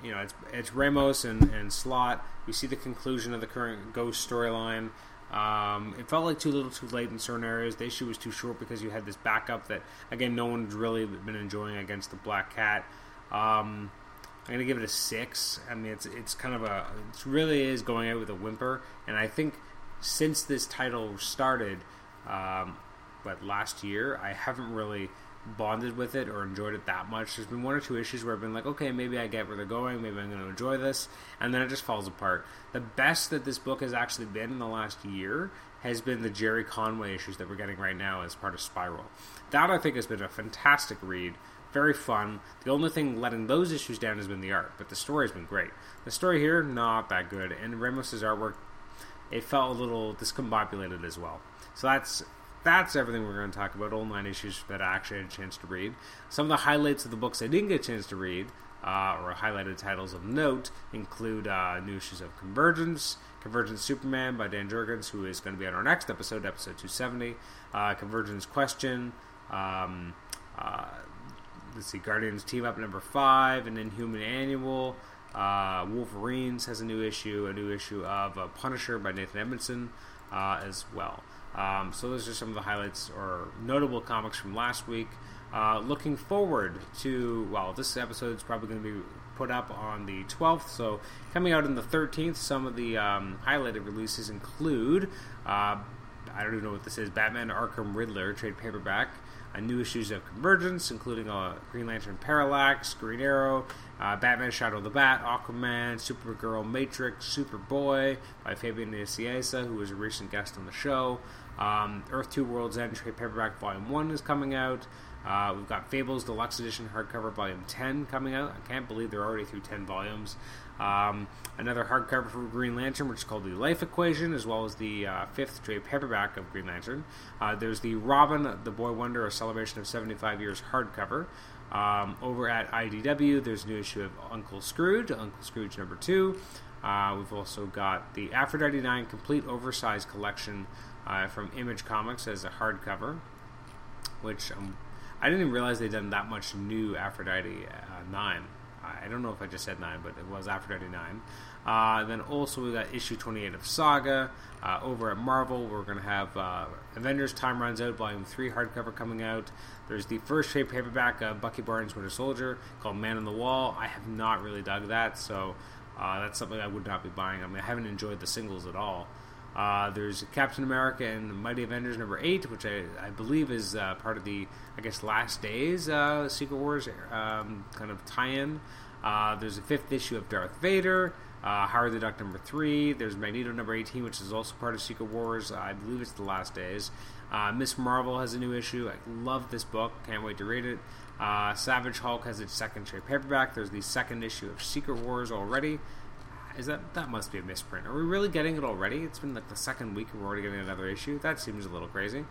you 0.04 0.12
know, 0.12 0.20
it's 0.20 0.34
it's 0.54 0.74
Ramos 0.74 1.26
and, 1.26 1.44
and 1.52 1.72
Slott. 1.72 2.26
We 2.46 2.54
see 2.54 2.68
the 2.68 2.76
conclusion 2.76 3.34
of 3.34 3.42
the 3.42 3.48
current 3.48 3.94
Ghost 3.94 4.30
storyline. 4.30 4.92
Um, 5.32 5.96
it 5.98 6.08
felt 6.08 6.26
like 6.26 6.40
too 6.40 6.52
little, 6.52 6.70
too 6.70 6.88
late 6.88 7.10
in 7.10 7.18
certain 7.18 7.44
areas. 7.44 7.78
The 7.78 7.86
issue 7.86 8.06
was 8.06 8.18
too 8.18 8.32
short 8.32 8.60
because 8.60 8.84
you 8.84 8.92
had 8.92 9.06
this 9.06 9.16
backup 9.16 9.68
that, 9.68 9.82
again, 10.12 10.36
no 10.36 10.46
one's 10.46 10.74
really 10.76 11.06
been 11.06 11.36
enjoying 11.36 11.78
against 11.78 12.12
the 12.12 12.16
Black 12.18 12.56
Cat. 12.56 12.86
Um, 13.32 13.92
I'm 14.48 14.54
gonna 14.54 14.66
give 14.66 14.78
it 14.78 14.84
a 14.84 14.88
six. 14.88 15.60
I 15.70 15.76
mean, 15.76 15.92
it's 15.92 16.06
it's 16.06 16.36
kind 16.36 16.54
of 16.54 16.64
a 16.64 16.86
it 17.14 17.26
really 17.26 17.64
is 17.64 17.82
going 17.82 18.10
out 18.10 18.20
with 18.20 18.30
a 18.30 18.36
whimper, 18.36 18.82
and 19.08 19.18
I 19.18 19.28
think 19.28 19.56
since 20.02 20.44
this 20.44 20.68
title 20.68 21.18
started, 21.18 21.80
um, 22.28 22.78
but 23.24 23.44
last 23.44 23.84
year, 23.84 24.20
I 24.22 24.34
haven't 24.34 24.74
really 24.74 25.10
bonded 25.58 25.96
with 25.96 26.16
it 26.16 26.28
or 26.28 26.44
enjoyed 26.44 26.74
it 26.74 26.86
that 26.86 27.10
much. 27.10 27.36
There's 27.36 27.48
been 27.48 27.64
one 27.64 27.76
or 27.76 27.80
two 27.80 27.98
issues 27.98 28.24
where 28.24 28.34
I've 28.34 28.42
been 28.42 28.54
like, 28.54 28.66
okay, 28.66 28.92
maybe 28.92 29.18
I 29.18 29.28
get 29.28 29.48
where 29.48 29.56
they're 29.56 29.66
going, 29.66 30.02
maybe 30.02 30.18
I'm 30.18 30.30
going 30.30 30.42
to 30.42 30.50
enjoy 30.50 30.78
this, 30.78 31.08
and 31.40 31.54
then 31.54 31.62
it 31.62 31.70
just 31.70 31.84
falls 31.84 32.08
apart. 32.08 32.46
The 32.74 32.80
best 32.80 33.30
that 33.30 33.46
this 33.46 33.60
book 33.60 33.82
has 33.82 33.94
actually 33.94 34.26
been 34.26 34.52
in 34.52 34.60
the 34.60 34.68
last 34.68 35.04
year 35.06 35.52
has 35.82 36.02
been 36.02 36.24
the 36.24 36.30
Gerry 36.30 36.64
Conway 36.64 37.14
issues 37.14 37.38
that 37.38 37.48
we're 37.48 37.56
getting 37.56 37.78
right 37.78 37.96
now 37.96 38.22
as 38.22 38.34
part 38.34 38.56
of 38.56 38.62
Spiral. 38.62 39.06
That 39.52 39.70
I 39.70 39.78
think 39.78 39.96
has 39.96 40.08
been 40.08 40.24
a 40.24 40.28
fantastic 40.28 40.98
read. 41.02 41.36
Very 41.76 41.94
fun. 41.94 42.40
The 42.64 42.72
only 42.72 42.90
thing 42.90 43.20
letting 43.20 43.48
those 43.48 43.74
issues 43.74 44.00
down 44.00 44.16
has 44.16 44.30
been 44.30 44.40
the 44.40 44.54
art, 44.54 44.72
but 44.78 44.88
the 44.88 44.96
story 44.96 45.26
has 45.28 45.34
been 45.34 45.44
great. 45.44 45.72
The 46.06 46.10
story 46.10 46.40
here, 46.40 46.64
not 46.64 47.10
that 47.10 47.30
good, 47.30 47.52
and 47.52 47.82
Ramos's 47.82 48.24
artwork, 48.24 48.56
it 49.30 49.44
felt 49.44 49.76
a 49.76 49.82
little 49.82 50.16
discombobulated 50.16 51.04
as 51.04 51.20
well. 51.20 51.42
So 51.74 51.88
that's 51.88 52.24
that's 52.64 52.96
everything 52.96 53.26
we're 53.26 53.36
going 53.36 53.52
to 53.52 53.58
talk 53.58 53.76
about. 53.76 53.92
All 53.92 54.06
nine 54.06 54.26
issues 54.26 54.64
that 54.70 54.82
I 54.82 54.96
actually 54.96 55.18
had 55.18 55.26
a 55.26 55.30
chance 55.30 55.58
to 55.58 55.68
read. 55.68 55.96
Some 56.30 56.46
of 56.46 56.50
the 56.50 56.64
highlights 56.64 57.04
of 57.04 57.12
the 57.12 57.18
books 57.18 57.42
I 57.42 57.48
didn't 57.48 57.68
get 57.68 57.82
a 57.82 57.84
chance 57.84 58.08
to 58.08 58.16
read, 58.16 58.48
uh, 58.82 59.18
or 59.22 59.34
highlighted 59.34 59.76
titles 59.76 60.14
of 60.14 60.24
note, 60.24 60.72
include 60.94 61.46
uh, 61.46 61.82
new 61.82 61.98
issues 61.98 62.22
of 62.22 62.38
Convergence, 62.38 63.18
Convergence 63.42 63.82
Superman 63.82 64.38
by 64.38 64.48
Dan 64.48 64.70
Jurgens, 64.70 65.10
who 65.10 65.26
is 65.26 65.42
going 65.42 65.58
to 65.58 65.60
be 65.60 65.68
on 65.68 65.74
our 65.74 65.84
next 65.84 66.10
episode, 66.10 66.46
episode 66.46 66.78
270, 66.78 67.36
uh, 67.74 67.94
Convergence 67.96 68.46
Question, 68.46 69.12
um, 69.52 70.14
uh, 70.58 70.86
let's 71.76 71.88
see, 71.88 71.98
Guardians 71.98 72.44
Team 72.44 72.66
Up 72.66 72.78
number 72.78 73.00
5, 73.00 73.68
and 73.68 73.78
Inhuman 73.78 74.22
Annual. 74.22 74.96
Uh, 75.34 75.86
Wolverines 75.90 76.66
has 76.66 76.80
a 76.80 76.86
new 76.86 77.04
issue, 77.04 77.48
a 77.48 77.54
new 77.54 77.72
issue 77.72 78.06
of 78.06 78.38
uh, 78.38 78.48
Punisher 78.48 78.98
by 78.98 79.12
Nathan 79.12 79.42
Edmondson 79.42 79.90
as 80.32 80.86
well. 80.96 81.24
Um, 81.56 81.94
so 81.94 82.10
those 82.10 82.28
are 82.28 82.34
some 82.34 82.50
of 82.50 82.56
the 82.56 82.62
highlights 82.62 83.10
or 83.16 83.50
notable 83.64 84.02
comics 84.02 84.38
from 84.38 84.54
last 84.54 84.88
week. 84.88 85.08
Uh, 85.54 85.80
looking 85.80 86.18
forward 86.18 86.80
to 87.00 87.48
well, 87.52 87.72
this 87.72 87.96
episode 87.96 88.36
is 88.36 88.44
probably 88.44 88.68
going 88.68 88.84
to 88.84 88.94
be 88.94 89.06
put 89.38 89.52
up 89.52 89.72
on 89.72 90.06
the 90.06 90.24
12th. 90.26 90.68
So 90.68 91.00
coming 91.34 91.54
out 91.54 91.64
on 91.64 91.76
the 91.76 91.82
13th, 91.82 92.36
some 92.36 92.66
of 92.66 92.76
the 92.76 92.98
um, 92.98 93.40
highlighted 93.46 93.86
releases 93.86 94.30
include 94.30 95.10
uh, 95.46 95.78
I 96.34 96.44
don't 96.44 96.54
even 96.54 96.66
know 96.66 96.72
what 96.72 96.84
this 96.84 96.98
is: 96.98 97.10
Batman 97.10 97.50
Arkham 97.50 97.96
Riddler 97.96 98.34
trade 98.34 98.58
paperback. 98.58 99.10
New 99.62 99.80
issues 99.80 100.12
of 100.12 100.26
Convergence, 100.26 100.92
including 100.92 101.30
uh, 101.30 101.56
Green 101.72 101.88
Lantern 101.88 102.18
Parallax, 102.18 102.94
Green 102.94 103.22
Arrow, 103.22 103.66
uh, 104.02 104.16
Batman 104.18 104.52
Shadow 104.52 104.78
of 104.78 104.84
the 104.84 104.90
Bat, 104.90 105.24
Aquaman, 105.24 105.96
Supergirl 105.96 106.70
Matrix, 106.70 107.26
Superboy 107.34 108.18
by 108.44 108.54
Fabian 108.54 108.92
Nicieza, 108.92 109.66
who 109.66 109.76
was 109.76 109.92
a 109.92 109.96
recent 109.96 110.30
guest 110.30 110.58
on 110.58 110.66
the 110.66 110.72
show. 110.72 111.20
Um, 111.58 112.04
Earth 112.12 112.32
2 112.32 112.44
World's 112.44 112.78
End 112.78 112.96
Trade 112.96 113.16
Paperback 113.16 113.58
Volume 113.60 113.90
1 113.90 114.12
is 114.12 114.20
coming 114.20 114.54
out. 114.54 114.88
Uh, 115.26 115.54
we've 115.56 115.68
got 115.68 115.90
Fables 115.90 116.24
Deluxe 116.24 116.60
Edition 116.60 116.90
Hardcover 116.94 117.34
Volume 117.34 117.64
10 117.68 118.06
coming 118.08 118.36
out. 118.36 118.52
I 118.52 118.68
can't 118.68 118.88
believe 118.88 119.10
they're 119.10 119.24
already 119.24 119.46
through 119.46 119.62
10 119.62 119.86
volumes. 119.86 120.36
Um, 120.80 121.28
another 121.58 121.86
hardcover 121.86 122.30
for 122.30 122.44
Green 122.44 122.76
Lantern, 122.76 123.08
which 123.08 123.20
is 123.20 123.24
called 123.24 123.46
The 123.46 123.52
Life 123.52 123.82
Equation, 123.82 124.34
as 124.34 124.46
well 124.46 124.66
as 124.66 124.76
the 124.76 125.08
uh, 125.08 125.26
fifth 125.28 125.64
trade 125.64 125.84
paperback 125.86 126.38
of 126.38 126.52
Green 126.52 126.68
Lantern. 126.68 127.06
Uh, 127.40 127.56
there's 127.56 127.80
the 127.80 127.96
Robin, 127.96 128.44
the 128.64 128.72
Boy 128.72 128.92
Wonder, 128.92 129.26
a 129.26 129.32
celebration 129.32 129.80
of 129.80 129.88
75 129.88 130.42
years 130.42 130.64
hardcover. 130.72 131.28
Um, 131.72 132.16
over 132.22 132.50
at 132.50 132.72
IDW, 132.72 133.44
there's 133.44 133.66
a 133.66 133.68
new 133.68 133.80
issue 133.80 134.04
of 134.04 134.12
Uncle 134.32 134.62
Scrooge, 134.62 135.12
Uncle 135.12 135.42
Scrooge 135.42 135.78
number 135.78 135.96
two. 135.96 136.40
Uh, 136.84 137.16
we've 137.18 137.34
also 137.34 137.66
got 137.66 138.14
the 138.14 138.32
Aphrodite 138.32 138.80
9 138.80 139.08
complete 139.08 139.46
oversized 139.48 140.08
collection 140.08 140.68
uh, 141.08 141.28
from 141.28 141.52
Image 141.58 141.84
Comics 141.84 142.28
as 142.28 142.44
a 142.44 142.50
hardcover, 142.50 143.20
which 144.22 144.52
um, 144.52 144.78
I 145.20 145.30
didn't 145.30 145.42
even 145.42 145.54
realize 145.54 145.80
they'd 145.80 145.92
done 145.92 146.12
that 146.12 146.28
much 146.28 146.54
new 146.54 146.96
Aphrodite 146.96 147.66
uh, 147.66 148.12
9. 148.12 148.44
I 149.04 149.08
don't 149.10 149.22
know 149.22 149.32
if 149.32 149.42
I 149.42 149.48
just 149.48 149.64
said 149.66 149.80
9, 149.80 150.00
but 150.04 150.14
it 150.18 150.28
was 150.28 150.48
Aphrodite 150.48 150.90
9. 150.90 151.22
Uh, 151.66 152.04
then 152.06 152.22
also 152.22 152.62
we 152.62 152.72
got 152.72 152.94
issue 152.94 153.16
28 153.16 153.54
of 153.56 153.66
Saga. 153.66 154.32
Uh, 154.62 154.80
over 154.84 155.12
at 155.12 155.18
Marvel, 155.18 155.66
we're 155.68 155.84
going 155.84 155.98
to 155.98 156.04
have 156.04 156.36
uh, 156.38 156.66
Avengers 156.96 157.34
Time 157.34 157.62
Runs 157.62 157.82
Out, 157.82 157.96
Volume 157.96 158.26
3 158.26 158.52
hardcover 158.52 158.96
coming 158.96 159.22
out. 159.22 159.52
There's 159.88 160.06
the 160.06 160.18
first 160.20 160.50
trade 160.50 160.70
paperback 160.70 161.22
of 161.22 161.42
Bucky 161.42 161.62
Barnes 161.62 161.96
Winter 161.96 162.10
Soldier 162.10 162.58
called 162.82 162.98
Man 162.98 163.18
on 163.18 163.26
the 163.26 163.32
Wall. 163.32 163.76
I 163.80 163.88
have 163.88 164.08
not 164.08 164.42
really 164.42 164.62
dug 164.62 164.88
that, 164.88 165.18
so 165.18 165.56
uh, 166.00 166.20
that's 166.22 166.38
something 166.38 166.60
I 166.60 166.68
would 166.68 166.86
not 166.86 167.04
be 167.04 167.10
buying. 167.10 167.44
I 167.44 167.48
mean, 167.48 167.58
I 167.58 167.66
haven't 167.66 167.86
enjoyed 167.86 168.20
the 168.20 168.28
singles 168.28 168.66
at 168.66 168.76
all. 168.76 169.08
Uh, 169.56 169.90
there's 169.90 170.26
Captain 170.34 170.64
America 170.64 171.06
and 171.06 171.34
Mighty 171.34 171.64
Avengers 171.64 171.98
number 171.98 172.20
eight, 172.20 172.50
which 172.52 172.66
I, 172.66 172.84
I 173.02 173.10
believe 173.10 173.50
is 173.50 173.76
uh, 173.76 173.96
part 173.96 174.18
of 174.18 174.26
the 174.26 174.48
I 174.78 174.82
guess 174.82 175.02
Last 175.02 175.42
Days 175.42 175.88
uh, 175.88 176.28
Secret 176.28 176.58
Wars 176.58 176.90
um, 177.12 177.66
kind 177.74 177.90
of 177.90 178.04
tie-in. 178.06 178.60
Uh, 179.04 179.36
there's 179.36 179.58
a 179.58 179.62
fifth 179.62 179.92
issue 179.92 180.18
of 180.18 180.28
Darth 180.28 180.60
Vader. 180.62 181.14
Uh, 181.44 181.68
Howard 181.68 181.94
the 181.94 182.00
Duck 182.00 182.20
number 182.20 182.40
three. 182.40 182.92
There's 182.92 183.16
Magneto 183.16 183.52
number 183.52 183.76
18, 183.76 184.04
which 184.04 184.20
is 184.20 184.34
also 184.34 184.56
part 184.60 184.74
of 184.74 184.82
Secret 184.82 185.06
Wars. 185.06 185.52
I 185.52 185.74
believe 185.74 186.02
it's 186.02 186.12
the 186.12 186.24
Last 186.24 186.56
Days. 186.56 186.92
Uh, 187.32 187.52
Miss 187.52 187.78
Marvel 187.78 188.20
has 188.20 188.34
a 188.34 188.40
new 188.40 188.52
issue. 188.52 188.90
I 188.90 189.10
love 189.10 189.52
this 189.52 189.64
book. 189.64 189.92
Can't 190.08 190.24
wait 190.24 190.40
to 190.40 190.46
read 190.46 190.66
it. 190.66 190.80
Savage 191.56 192.00
Hulk 192.00 192.26
has 192.26 192.40
its 192.40 192.52
second 192.52 192.88
trade 192.88 193.06
paperback. 193.06 193.54
There's 193.54 193.70
the 193.70 193.82
second 193.82 194.24
issue 194.24 194.50
of 194.50 194.62
Secret 194.62 194.98
Wars 194.98 195.32
already. 195.32 195.80
Is 196.58 196.68
that 196.68 196.94
that 196.94 197.10
must 197.10 197.32
be 197.32 197.40
a 197.40 197.44
misprint? 197.44 197.86
Are 197.86 197.94
we 197.94 198.04
really 198.04 198.30
getting 198.30 198.56
it 198.56 198.64
already? 198.64 198.98
It's 198.98 199.20
been 199.20 199.34
like 199.34 199.50
the 199.50 199.56
second 199.56 199.96
week 199.96 200.08
and 200.14 200.22
we're 200.22 200.28
already 200.28 200.44
getting 200.44 200.60
another 200.60 200.88
issue. 200.88 201.20
That 201.20 201.40
seems 201.40 201.66
a 201.66 201.70
little 201.70 201.88
crazy. 201.88 202.26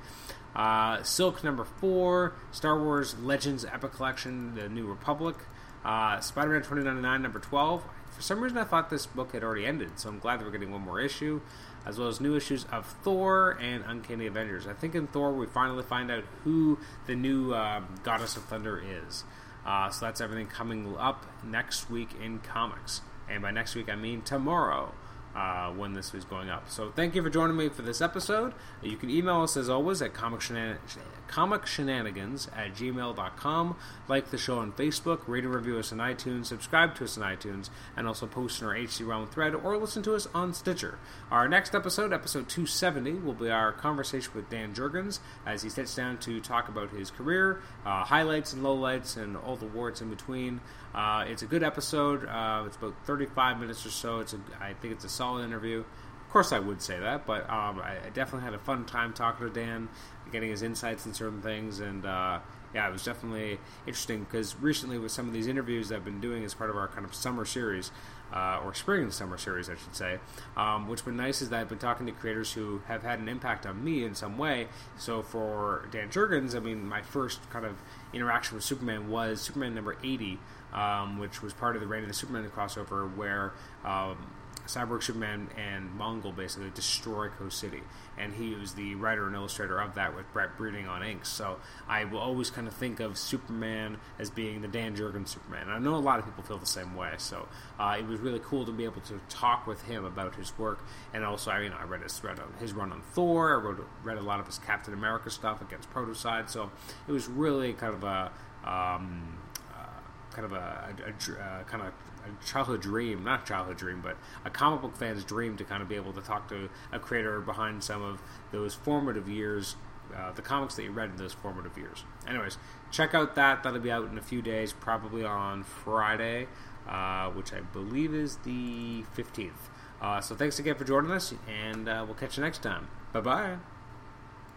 Uh, 0.54 1.02
Silk 1.02 1.44
number 1.44 1.64
four, 1.64 2.34
Star 2.50 2.80
Wars 2.80 3.18
Legends 3.18 3.64
Epic 3.64 3.92
Collection, 3.92 4.54
The 4.54 4.68
New 4.68 4.86
Republic, 4.86 5.36
uh, 5.84 6.20
Spider-Man 6.20 6.60
2099 6.60 7.22
number 7.22 7.38
12. 7.38 7.82
For 8.14 8.22
some 8.22 8.40
reason, 8.40 8.58
I 8.58 8.64
thought 8.64 8.90
this 8.90 9.06
book 9.06 9.32
had 9.32 9.42
already 9.42 9.66
ended, 9.66 9.98
so 9.98 10.08
I'm 10.08 10.20
glad 10.20 10.38
that 10.38 10.44
we're 10.44 10.52
getting 10.52 10.70
one 10.70 10.82
more 10.82 11.00
issue, 11.00 11.40
as 11.84 11.98
well 11.98 12.06
as 12.06 12.20
new 12.20 12.36
issues 12.36 12.64
of 12.70 12.86
Thor 13.02 13.58
and 13.60 13.82
Uncanny 13.84 14.26
Avengers. 14.26 14.68
I 14.68 14.72
think 14.72 14.94
in 14.94 15.08
Thor 15.08 15.32
we 15.32 15.46
finally 15.46 15.82
find 15.82 16.10
out 16.10 16.22
who 16.44 16.78
the 17.06 17.16
new 17.16 17.52
um, 17.52 17.98
Goddess 18.04 18.36
of 18.36 18.44
Thunder 18.44 18.80
is. 18.80 19.24
Uh, 19.66 19.90
so 19.90 20.06
that's 20.06 20.20
everything 20.20 20.46
coming 20.46 20.94
up 20.96 21.26
next 21.42 21.90
week 21.90 22.10
in 22.22 22.38
comics. 22.38 23.00
And 23.28 23.42
by 23.42 23.50
next 23.50 23.74
week, 23.74 23.88
I 23.88 23.96
mean 23.96 24.22
tomorrow. 24.22 24.92
Uh, 25.34 25.72
when 25.72 25.94
this 25.94 26.14
is 26.14 26.24
going 26.24 26.48
up. 26.48 26.70
So 26.70 26.92
thank 26.94 27.16
you 27.16 27.22
for 27.24 27.28
joining 27.28 27.56
me 27.56 27.68
for 27.68 27.82
this 27.82 28.00
episode. 28.00 28.54
You 28.82 28.96
can 28.96 29.10
email 29.10 29.42
us 29.42 29.56
as 29.56 29.68
always 29.68 30.00
at 30.00 30.14
comic, 30.14 30.38
shenan- 30.38 30.76
comic 31.26 31.66
shenanigans 31.66 32.48
at 32.56 32.74
gmail.com. 32.76 33.76
Like 34.06 34.30
the 34.30 34.38
show 34.38 34.58
on 34.58 34.70
Facebook, 34.72 35.26
rate 35.26 35.42
and 35.42 35.52
review 35.52 35.78
us 35.78 35.90
on 35.90 35.98
iTunes, 35.98 36.46
subscribe 36.46 36.94
to 36.94 37.04
us 37.04 37.18
on 37.18 37.24
iTunes, 37.24 37.68
and 37.96 38.06
also 38.06 38.28
post 38.28 38.60
in 38.60 38.68
our 38.68 38.76
HC 38.76 39.00
Realm 39.02 39.26
thread 39.26 39.56
or 39.56 39.76
listen 39.76 40.04
to 40.04 40.14
us 40.14 40.28
on 40.32 40.54
Stitcher. 40.54 41.00
Our 41.32 41.48
next 41.48 41.74
episode, 41.74 42.12
episode 42.12 42.48
270, 42.48 43.14
will 43.14 43.32
be 43.32 43.50
our 43.50 43.72
conversation 43.72 44.30
with 44.36 44.48
Dan 44.48 44.72
Jurgens 44.72 45.18
as 45.44 45.62
he 45.64 45.68
sits 45.68 45.96
down 45.96 46.18
to 46.18 46.40
talk 46.40 46.68
about 46.68 46.90
his 46.90 47.10
career, 47.10 47.60
uh, 47.84 48.04
highlights 48.04 48.52
and 48.52 48.62
lowlights, 48.62 49.16
and 49.16 49.36
all 49.36 49.56
the 49.56 49.66
warts 49.66 50.00
in 50.00 50.10
between. 50.10 50.60
Uh, 50.94 51.24
it's 51.26 51.42
a 51.42 51.46
good 51.46 51.62
episode. 51.62 52.26
Uh, 52.26 52.62
it's 52.66 52.76
about 52.76 52.94
35 53.04 53.58
minutes 53.58 53.84
or 53.84 53.90
so. 53.90 54.20
It's 54.20 54.32
a, 54.32 54.38
I 54.60 54.74
think 54.74 54.94
it's 54.94 55.04
a 55.04 55.08
solid 55.08 55.44
interview. 55.44 55.80
Of 55.80 56.30
course, 56.30 56.52
I 56.52 56.58
would 56.58 56.80
say 56.80 56.98
that, 56.98 57.26
but 57.26 57.48
um, 57.50 57.80
I, 57.80 57.96
I, 58.06 58.08
definitely 58.12 58.44
had 58.44 58.54
a 58.54 58.58
fun 58.58 58.84
time 58.84 59.12
talking 59.12 59.46
to 59.46 59.52
Dan, 59.52 59.88
getting 60.32 60.50
his 60.50 60.62
insights 60.62 61.06
in 61.06 61.14
certain 61.14 61.40
things, 61.40 61.78
and 61.78 62.04
uh, 62.04 62.40
yeah, 62.74 62.88
it 62.88 62.92
was 62.92 63.04
definitely 63.04 63.60
interesting 63.86 64.24
because 64.24 64.56
recently 64.56 64.98
with 64.98 65.12
some 65.12 65.28
of 65.28 65.32
these 65.32 65.46
interviews 65.46 65.92
I've 65.92 66.04
been 66.04 66.20
doing 66.20 66.44
as 66.44 66.52
part 66.52 66.70
of 66.70 66.76
our 66.76 66.88
kind 66.88 67.04
of 67.04 67.14
summer 67.14 67.44
series, 67.44 67.92
uh, 68.34 68.60
or 68.64 68.74
spring 68.74 69.02
and 69.02 69.12
summer 69.12 69.38
series, 69.38 69.70
I 69.70 69.76
should 69.76 69.94
say. 69.94 70.18
Um, 70.56 70.88
what's 70.88 71.02
been 71.02 71.16
nice 71.16 71.40
is 71.40 71.50
that 71.50 71.60
I've 71.60 71.68
been 71.68 71.78
talking 71.78 72.06
to 72.06 72.12
creators 72.12 72.52
who 72.52 72.82
have 72.86 73.02
had 73.02 73.20
an 73.20 73.28
impact 73.28 73.64
on 73.64 73.82
me 73.84 74.04
in 74.04 74.14
some 74.14 74.36
way. 74.36 74.66
So 74.98 75.22
for 75.22 75.88
Dan 75.92 76.08
Jurgens, 76.08 76.56
I 76.56 76.58
mean, 76.58 76.86
my 76.86 77.02
first 77.02 77.48
kind 77.50 77.64
of 77.64 77.76
interaction 78.12 78.56
with 78.56 78.64
Superman 78.64 79.08
was 79.08 79.40
Superman 79.40 79.74
number 79.74 79.96
80 80.02 80.40
um, 80.74 81.18
which 81.18 81.42
was 81.42 81.52
part 81.52 81.76
of 81.76 81.82
the 81.82 81.88
Reign 81.88 82.02
of 82.02 82.08
the 82.08 82.14
Superman 82.14 82.48
crossover, 82.50 83.14
where 83.16 83.52
um, 83.84 84.16
Cyborg 84.66 85.02
Superman 85.02 85.48
and 85.56 85.90
Mongul 85.98 86.34
basically 86.34 86.70
destroy 86.70 87.28
Coast 87.28 87.58
City, 87.58 87.82
and 88.16 88.32
he 88.32 88.54
was 88.54 88.74
the 88.74 88.94
writer 88.94 89.26
and 89.26 89.34
illustrator 89.36 89.78
of 89.78 89.94
that 89.94 90.16
with 90.16 90.30
Brett 90.32 90.56
Breeding 90.56 90.88
on 90.88 91.02
inks. 91.02 91.28
So 91.28 91.58
I 91.86 92.04
will 92.04 92.18
always 92.18 92.50
kind 92.50 92.66
of 92.66 92.72
think 92.74 92.98
of 93.00 93.18
Superman 93.18 93.98
as 94.18 94.30
being 94.30 94.62
the 94.62 94.68
Dan 94.68 94.96
Jurgens 94.96 95.28
Superman. 95.28 95.64
And 95.64 95.72
I 95.72 95.78
know 95.78 95.94
a 95.94 95.96
lot 95.96 96.18
of 96.18 96.24
people 96.24 96.42
feel 96.42 96.58
the 96.58 96.66
same 96.66 96.96
way. 96.96 97.12
So 97.18 97.46
uh, 97.78 97.96
it 97.98 98.06
was 98.06 98.20
really 98.20 98.40
cool 98.42 98.64
to 98.64 98.72
be 98.72 98.84
able 98.84 99.02
to 99.02 99.20
talk 99.28 99.66
with 99.66 99.82
him 99.82 100.04
about 100.04 100.34
his 100.34 100.56
work, 100.58 100.82
and 101.12 101.24
also 101.24 101.50
I, 101.50 101.68
know, 101.68 101.76
I 101.78 101.84
read 101.84 102.02
his 102.02 102.22
read 102.24 102.38
his 102.58 102.72
run 102.72 102.90
on 102.90 103.02
Thor. 103.12 103.54
I 103.54 103.62
wrote, 103.62 103.86
read 104.02 104.16
a 104.16 104.22
lot 104.22 104.40
of 104.40 104.46
his 104.46 104.58
Captain 104.58 104.94
America 104.94 105.28
stuff 105.28 105.60
against 105.60 105.90
Protocide. 105.90 106.48
So 106.48 106.70
it 107.06 107.12
was 107.12 107.28
really 107.28 107.74
kind 107.74 107.94
of 107.94 108.04
a 108.04 108.32
um, 108.64 109.38
kind 110.34 110.44
of 110.44 110.52
a, 110.52 110.94
a, 111.06 111.32
a 111.32 111.38
uh, 111.38 111.62
kind 111.64 111.82
of 111.82 111.88
a 111.88 112.44
childhood 112.44 112.80
dream, 112.80 113.24
not 113.24 113.46
childhood 113.46 113.76
dream, 113.76 114.00
but 114.02 114.16
a 114.44 114.50
comic 114.50 114.82
book 114.82 114.96
fan's 114.96 115.24
dream 115.24 115.56
to 115.56 115.64
kind 115.64 115.82
of 115.82 115.88
be 115.88 115.94
able 115.94 116.12
to 116.12 116.20
talk 116.20 116.48
to 116.48 116.68
a 116.92 116.98
creator 116.98 117.40
behind 117.40 117.82
some 117.82 118.02
of 118.02 118.22
those 118.52 118.74
formative 118.74 119.28
years, 119.28 119.76
uh, 120.14 120.32
the 120.32 120.42
comics 120.42 120.74
that 120.76 120.82
you 120.82 120.90
read 120.90 121.10
in 121.10 121.16
those 121.16 121.32
formative 121.32 121.76
years. 121.76 122.04
Anyways, 122.26 122.58
check 122.90 123.14
out 123.14 123.34
that. 123.34 123.62
That'll 123.62 123.80
be 123.80 123.90
out 123.90 124.08
in 124.08 124.18
a 124.18 124.22
few 124.22 124.42
days, 124.42 124.72
probably 124.72 125.24
on 125.24 125.64
Friday, 125.64 126.46
uh, 126.88 127.30
which 127.30 127.52
I 127.52 127.60
believe 127.60 128.14
is 128.14 128.36
the 128.38 129.04
15th. 129.16 129.52
Uh, 130.00 130.20
so 130.20 130.34
thanks 130.34 130.58
again 130.58 130.74
for 130.74 130.84
joining 130.84 131.10
us, 131.10 131.32
and 131.48 131.88
uh, 131.88 132.02
we'll 132.06 132.16
catch 132.16 132.36
you 132.36 132.42
next 132.42 132.62
time. 132.62 132.88
Bye 133.12 133.20
bye. 133.20 133.73